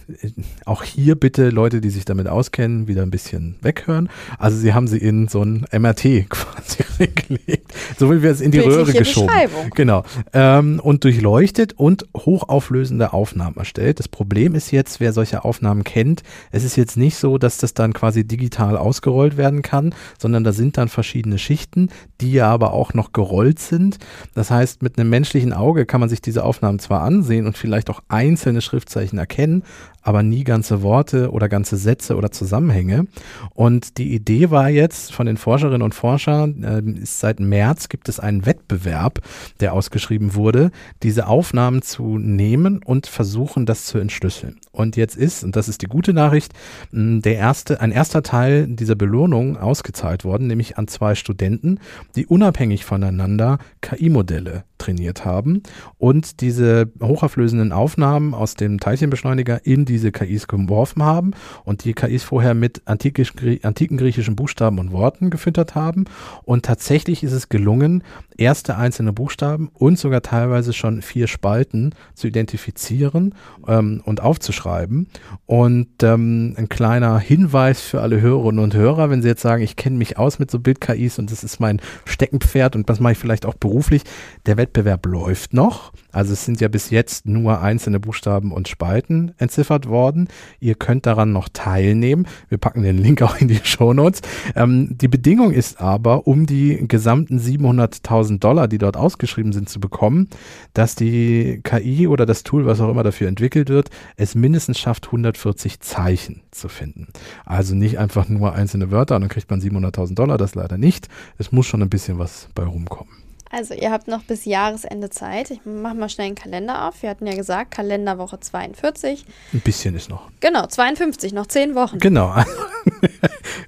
auch 0.65 0.83
hier 0.83 1.15
bitte 1.15 1.51
Leute, 1.51 1.81
die 1.81 1.91
sich 1.91 2.05
damit 2.05 2.27
auskennen, 2.27 2.89
wieder 2.89 3.03
ein 3.03 3.11
bisschen 3.11 3.57
weghören. 3.61 4.09
Also 4.39 4.57
sie 4.57 4.75
haben 4.75 4.89
sie 4.89 4.99
in 4.99 5.29
so 5.29 5.43
ein 5.43 5.67
MRT 5.71 6.08
quasi 6.29 6.88
gelegt, 7.29 7.73
so 7.99 8.11
wie 8.13 8.23
wir 8.23 8.31
es 8.31 8.41
in 8.41 8.51
die 8.51 8.59
Röhre 8.59 8.93
geschoben. 8.93 9.31
Genau. 9.75 10.05
Ähm, 10.33 10.81
und 10.83 11.05
durchleuchtet 11.05 11.75
und 11.75 12.07
hochauflösende 12.17 13.13
Aufnahmen 13.13 13.57
erstellt. 13.57 13.99
Das 13.99 14.09
Problem 14.09 14.55
ist 14.55 14.71
jetzt, 14.71 15.01
wer 15.01 15.13
solche 15.13 15.45
Aufnahmen 15.45 15.85
kennt, 15.85 16.23
es 16.51 16.65
ist 16.65 16.77
jetzt 16.77 16.97
nicht 16.97 17.17
so, 17.17 17.39
dass 17.39 17.59
das 17.59 17.75
dann 17.75 17.93
quasi 17.93 18.27
digital 18.27 18.77
ausgerollt 18.77 19.37
werden 19.37 19.63
kann, 19.63 19.95
sondern 20.19 20.45
da 20.45 20.53
sind 20.53 20.77
dann 20.77 20.89
verschiedene 20.89 21.39
Schichten, 21.39 21.91
die 22.21 22.33
ja 22.33 22.49
aber 22.49 22.73
auch 22.73 22.95
noch 22.95 23.13
gerollt 23.13 23.59
sind. 23.59 23.99
Das 24.35 24.51
heißt, 24.51 24.83
mit 24.83 24.99
einem 24.99 25.11
menschlichen 25.11 25.53
Auge 25.53 25.87
kann 25.87 26.01
man 26.01 26.09
sich 26.09 26.21
diese 26.21 26.45
Aufnahmen 26.45 26.79
zwar 26.79 27.03
ansehen 27.03 27.47
und 27.47 27.57
vielleicht 27.57 27.91
auch 27.91 28.03
einzelne 28.09 28.61
Schriftzeichen 28.61 29.19
erkennen, 29.19 29.63
aber 30.03 30.23
nie 30.23 30.45
ganze 30.45 30.83
Worte 30.83 31.31
oder 31.33 31.49
ganze 31.49 31.77
Sätze 31.77 32.17
oder 32.17 32.31
Zusammenhänge. 32.31 33.07
Und 33.55 33.99
die 33.99 34.15
Idee 34.15 34.51
war 34.51 34.71
jetzt 34.71 35.13
von 35.13 35.27
den 35.27 35.37
Forscherinnen 35.37 35.83
und 35.83 35.95
Forschern, 35.95 36.65
äh, 36.65 36.83
ist 36.97 37.21
seit 37.21 37.41
März 37.41 37.89
gibt 37.89 38.09
es 38.09 38.21
einen 38.21 38.47
Wettbewerb, 38.47 39.21
der 39.61 39.73
ausgeschrieben 39.73 40.35
wurde, 40.35 40.71
diese 41.03 41.27
Aufnahmen 41.27 41.83
zu 41.83 42.19
nehmen 42.19 42.83
und 42.83 43.07
versuchen, 43.07 43.67
das 43.67 43.85
zu 43.85 43.99
entschlüsseln. 43.99 44.59
Und 44.73 44.97
jetzt 44.97 45.17
ist, 45.17 45.45
und 45.45 45.57
das 45.57 45.69
ist 45.69 45.83
die 45.83 45.87
gute 45.87 46.13
Nachricht, 46.13 46.53
der 46.93 47.37
erste, 47.37 47.81
ein 47.81 47.93
erster 47.93 48.23
Teil 48.23 48.67
dieser 48.67 48.95
Belohnung 48.95 49.57
ausgezahlt 49.57 50.25
worden, 50.25 50.47
nämlich 50.47 50.79
an 50.79 50.89
zwei 50.89 51.15
Studenten, 51.15 51.79
die 52.17 52.27
unabhängig 52.27 52.85
voneinander 52.85 53.59
KI-Modelle 53.81 54.65
trainiert 54.79 55.25
haben 55.25 55.63
und 55.99 56.41
diese 56.41 56.91
hochauflösenden 57.03 57.73
Aufnahmen 57.73 58.35
aus 58.35 58.55
dem 58.55 58.81
Teilchenbeschleuniger 58.81 59.67
in 59.67 59.85
diese 59.85 60.13
KIs 60.13 60.49
geworfen 60.49 61.03
haben 61.03 61.33
und 61.65 61.85
die 61.85 61.93
KIs 61.93 62.25
vorher 62.25 62.55
mit 62.55 62.83
antiken 62.87 63.97
griechischen 63.97 64.37
Buchstaben 64.37 64.79
und 64.79 64.93
Worten 64.93 65.31
gefüttert 65.31 65.75
haben. 65.75 66.05
Und 66.45 66.65
tatsächlich 66.65 67.23
ist 67.23 67.33
es 67.33 67.49
gelungen, 67.49 68.03
erste 68.37 68.77
einzelne 68.77 69.13
Buchstaben 69.13 69.69
und 69.75 69.99
sogar 69.99 70.23
teilweise 70.23 70.73
schon 70.73 71.03
vier 71.03 71.27
Spalten 71.27 71.95
zu 72.15 72.29
identifizieren 72.29 73.35
ähm, 73.67 74.01
und 74.05 74.23
aufzuschreiben. 74.23 75.09
Und 75.47 76.03
ähm, 76.03 76.55
ein 76.57 76.69
kleiner 76.69 77.19
Hinweis 77.19 77.81
für 77.81 78.01
alle 78.01 78.21
Hörerinnen 78.21 78.63
und 78.63 78.75
Hörer, 78.75 79.11
wenn 79.11 79.23
Sie 79.23 79.29
jetzt 79.29 79.43
sagen, 79.43 79.63
ich 79.63 79.77
kenne 79.77 79.97
mich 79.97 80.19
aus 80.19 80.39
mit 80.39 80.51
so 80.51 80.59
Bild-KIs 80.59 81.19
und 81.19 81.31
das 81.31 81.45
ist 81.45 81.61
mein 81.61 81.81
Steckenpferd 82.05 82.77
und 82.77 82.89
das 82.89 83.01
mache 83.01 83.13
ich 83.13 83.19
vielleicht 83.19 83.47
auch 83.47 83.55
beruflich, 83.55 84.03
der 84.47 84.57
Wettbewerb 84.69 85.07
läuft 85.07 85.55
noch. 85.55 85.93
Also 86.13 86.35
es 86.35 86.45
sind 86.45 86.61
ja 86.61 86.69
bis 86.69 86.91
jetzt 86.91 87.25
nur 87.27 87.63
einzelne 87.63 88.01
Buchstaben 88.01 88.53
und 88.53 88.69
Spalten 88.69 89.33
entziffert 89.39 89.89
worden. 89.89 90.29
Ihr 90.61 90.75
könnt 90.75 91.07
daran 91.07 91.33
noch 91.33 91.49
teilnehmen. 91.51 92.27
Wir 92.51 92.59
packen 92.59 92.83
den 92.83 92.99
Link 92.99 93.23
auch 93.23 93.41
in 93.41 93.49
die 93.49 93.61
Show 93.63 93.95
Notes. 93.95 94.21
Ähm, 94.55 94.99
die 94.99 95.09
Bedingung 95.09 95.53
ist 95.53 95.81
aber, 95.81 96.27
um 96.27 96.45
die 96.45 96.87
gesamten 96.87 97.39
700.000 97.39 98.41
Dollar, 98.41 98.69
die 98.69 98.77
dort 98.77 98.99
ausgeschrieben 98.99 99.53
sind, 99.53 99.71
zu 99.71 99.81
bekommen, 99.81 100.29
dass 100.75 100.95
die 100.95 101.61
KI 101.65 102.07
oder 102.07 102.27
das 102.27 102.43
Tool, 102.43 102.67
was 102.67 102.81
auch 102.81 102.91
immer 102.91 103.05
dafür 103.05 103.29
entwickelt 103.29 103.71
wird, 103.71 103.89
es 104.17 104.35
mindestens 104.35 104.79
schafft, 104.79 105.07
140 105.07 105.81
Zeichen 105.81 106.43
zu 106.51 106.69
finden. 106.69 107.09
Also 107.47 107.75
nicht 107.75 107.99
einfach 107.99 108.29
nur 108.29 108.53
einzelne 108.53 108.91
Wörter 108.91 109.17
und 109.17 109.23
dann 109.23 109.31
kriegt 109.31 109.51
man 109.51 109.63
700.000 109.63 110.15
Dollar, 110.15 110.37
das 110.37 110.55
leider 110.55 110.77
nicht. 110.77 111.09
Es 111.39 111.53
muss 111.53 111.67
schon 111.67 111.81
ein 111.81 111.91
bisschen 111.91 112.19
was 112.19 112.49
bei 112.55 112.65
rumkommen. 112.65 113.28
Also 113.51 113.75
ihr 113.75 113.91
habt 113.91 114.09
noch 114.09 114.23
bis 114.23 114.45
Jahresende 114.45 115.11
Zeit. 115.11 115.51
Ich 115.51 115.65
mache 115.65 115.95
mal 115.95 116.09
schnell 116.09 116.27
einen 116.27 116.37
Kalender 116.37 116.87
auf. 116.87 117.03
Wir 117.03 117.11
hatten 117.11 117.27
ja 117.27 117.35
gesagt, 117.35 117.71
Kalenderwoche 117.71 118.41
42. 118.41 119.25
Ein 119.53 119.61
bisschen 119.61 119.95
ist 119.95 120.11
noch. 120.11 120.31
Genau, 120.41 120.67
52, 120.67 121.33
noch 121.33 121.47
zehn 121.47 121.75
Wochen. 121.75 121.99
Genau. 121.99 122.35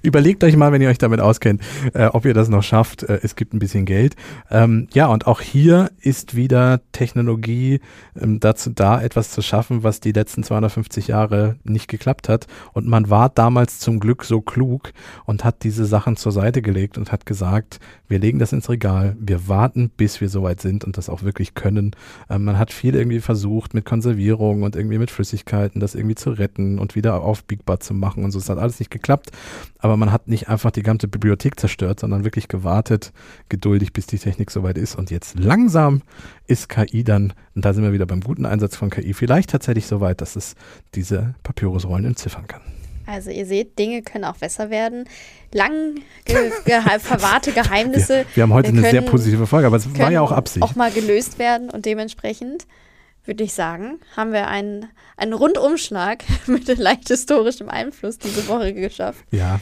Überlegt 0.01 0.43
euch 0.43 0.55
mal, 0.55 0.71
wenn 0.71 0.81
ihr 0.81 0.89
euch 0.89 0.97
damit 0.97 1.19
auskennt, 1.19 1.61
äh, 1.93 2.05
ob 2.05 2.25
ihr 2.25 2.33
das 2.33 2.49
noch 2.49 2.63
schafft. 2.63 3.03
Äh, 3.03 3.19
es 3.21 3.35
gibt 3.35 3.53
ein 3.53 3.59
bisschen 3.59 3.85
Geld. 3.85 4.15
Ähm, 4.49 4.87
ja, 4.93 5.07
und 5.07 5.27
auch 5.27 5.41
hier 5.41 5.91
ist 5.99 6.35
wieder 6.35 6.81
Technologie 6.91 7.81
ähm, 8.19 8.39
dazu 8.39 8.71
da, 8.71 9.01
etwas 9.01 9.31
zu 9.31 9.41
schaffen, 9.41 9.83
was 9.83 9.99
die 9.99 10.11
letzten 10.11 10.43
250 10.43 11.07
Jahre 11.07 11.57
nicht 11.63 11.87
geklappt 11.87 12.29
hat. 12.29 12.47
Und 12.73 12.87
man 12.87 13.09
war 13.09 13.29
damals 13.29 13.79
zum 13.79 13.99
Glück 13.99 14.23
so 14.23 14.41
klug 14.41 14.91
und 15.25 15.43
hat 15.43 15.63
diese 15.63 15.85
Sachen 15.85 16.17
zur 16.17 16.31
Seite 16.31 16.61
gelegt 16.61 16.97
und 16.97 17.11
hat 17.11 17.25
gesagt, 17.25 17.79
wir 18.07 18.19
legen 18.19 18.39
das 18.39 18.53
ins 18.53 18.69
Regal, 18.69 19.15
wir 19.19 19.47
warten, 19.47 19.89
bis 19.95 20.19
wir 20.19 20.29
soweit 20.29 20.61
sind 20.61 20.83
und 20.83 20.97
das 20.97 21.09
auch 21.09 21.23
wirklich 21.23 21.53
können. 21.53 21.95
Ähm, 22.29 22.43
man 22.43 22.57
hat 22.57 22.73
viel 22.73 22.95
irgendwie 22.95 23.19
versucht 23.19 23.73
mit 23.73 23.85
Konservierung 23.85 24.63
und 24.63 24.75
irgendwie 24.75 24.97
mit 24.97 25.11
Flüssigkeiten, 25.11 25.79
das 25.79 25.95
irgendwie 25.95 26.15
zu 26.15 26.31
retten 26.31 26.79
und 26.79 26.95
wieder 26.95 27.21
aufbiegbar 27.21 27.79
zu 27.79 27.93
machen 27.93 28.23
und 28.23 28.31
so. 28.31 28.39
Es 28.39 28.49
hat 28.49 28.57
alles 28.57 28.79
nicht 28.79 28.91
geklappt, 28.91 29.31
aber 29.81 29.97
man 29.97 30.11
hat 30.11 30.27
nicht 30.27 30.47
einfach 30.47 30.71
die 30.71 30.83
ganze 30.83 31.07
Bibliothek 31.07 31.59
zerstört, 31.59 31.99
sondern 31.99 32.23
wirklich 32.23 32.47
gewartet, 32.47 33.11
geduldig, 33.49 33.93
bis 33.93 34.05
die 34.05 34.19
Technik 34.19 34.51
soweit 34.51 34.77
ist. 34.77 34.95
Und 34.95 35.11
jetzt 35.11 35.37
langsam 35.37 36.03
ist 36.47 36.69
KI 36.69 37.03
dann, 37.03 37.33
und 37.55 37.65
da 37.65 37.73
sind 37.73 37.83
wir 37.83 37.91
wieder 37.91 38.05
beim 38.05 38.21
guten 38.21 38.45
Einsatz 38.45 38.75
von 38.75 38.89
KI, 38.89 39.13
vielleicht 39.13 39.49
tatsächlich 39.49 39.87
so 39.87 39.99
weit, 39.99 40.21
dass 40.21 40.35
es 40.35 40.55
diese 40.95 41.35
Papyrusrollen 41.43 42.05
entziffern 42.05 42.47
kann. 42.47 42.61
Also 43.07 43.31
ihr 43.31 43.45
seht, 43.45 43.77
Dinge 43.79 44.03
können 44.03 44.23
auch 44.23 44.37
besser 44.37 44.69
werden. 44.69 45.05
Lang 45.51 45.95
ge 46.25 46.51
ge 46.65 46.81
verwahrte 46.99 47.51
Geheimnisse. 47.51 48.19
Wir, 48.19 48.35
wir 48.35 48.43
haben 48.43 48.53
heute 48.53 48.69
eine 48.69 48.81
sehr 48.81 49.01
positive 49.01 49.47
Folge, 49.47 49.67
aber 49.67 49.77
es 49.77 49.97
war 49.97 50.11
ja 50.11 50.21
auch 50.21 50.31
Absicht. 50.31 50.63
Auch 50.63 50.75
mal 50.75 50.91
gelöst 50.91 51.39
werden 51.39 51.69
und 51.69 51.85
dementsprechend 51.85 52.67
würde 53.25 53.43
ich 53.43 53.53
sagen, 53.53 53.99
haben 54.15 54.31
wir 54.31 54.47
einen, 54.47 54.87
einen 55.17 55.33
Rundumschlag 55.33 56.23
mit 56.47 56.67
leicht 56.77 57.07
historischem 57.07 57.69
Einfluss 57.69 58.17
diese 58.17 58.47
Woche 58.47 58.73
geschafft. 58.73 59.23
Ja, 59.31 59.59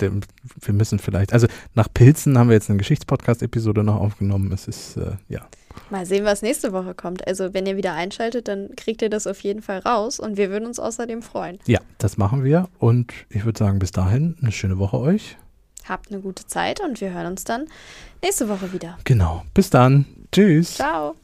wir 0.00 0.74
müssen 0.74 0.98
vielleicht, 0.98 1.32
also 1.32 1.46
nach 1.74 1.88
Pilzen 1.92 2.38
haben 2.38 2.48
wir 2.48 2.54
jetzt 2.54 2.70
eine 2.70 2.78
Geschichtspodcast-Episode 2.78 3.82
noch 3.82 3.96
aufgenommen. 3.96 4.52
Es 4.52 4.68
ist, 4.68 4.96
äh, 4.96 5.16
ja. 5.28 5.46
Mal 5.90 6.06
sehen, 6.06 6.24
was 6.24 6.42
nächste 6.42 6.72
Woche 6.72 6.94
kommt. 6.94 7.26
Also, 7.26 7.54
wenn 7.54 7.66
ihr 7.66 7.76
wieder 7.76 7.94
einschaltet, 7.94 8.48
dann 8.48 8.74
kriegt 8.76 9.02
ihr 9.02 9.10
das 9.10 9.26
auf 9.26 9.40
jeden 9.40 9.62
Fall 9.62 9.78
raus 9.78 10.18
und 10.18 10.36
wir 10.36 10.50
würden 10.50 10.66
uns 10.66 10.78
außerdem 10.78 11.22
freuen. 11.22 11.58
Ja, 11.66 11.80
das 11.98 12.16
machen 12.16 12.44
wir 12.44 12.68
und 12.78 13.12
ich 13.30 13.44
würde 13.44 13.58
sagen, 13.58 13.78
bis 13.78 13.92
dahin 13.92 14.36
eine 14.42 14.52
schöne 14.52 14.78
Woche 14.78 14.98
euch. 14.98 15.36
Habt 15.88 16.12
eine 16.12 16.20
gute 16.20 16.46
Zeit 16.46 16.80
und 16.80 17.00
wir 17.00 17.12
hören 17.12 17.26
uns 17.26 17.44
dann 17.44 17.66
nächste 18.22 18.48
Woche 18.48 18.72
wieder. 18.72 18.98
Genau. 19.04 19.44
Bis 19.54 19.70
dann. 19.70 20.04
Tschüss. 20.32 20.74
Ciao. 20.74 21.14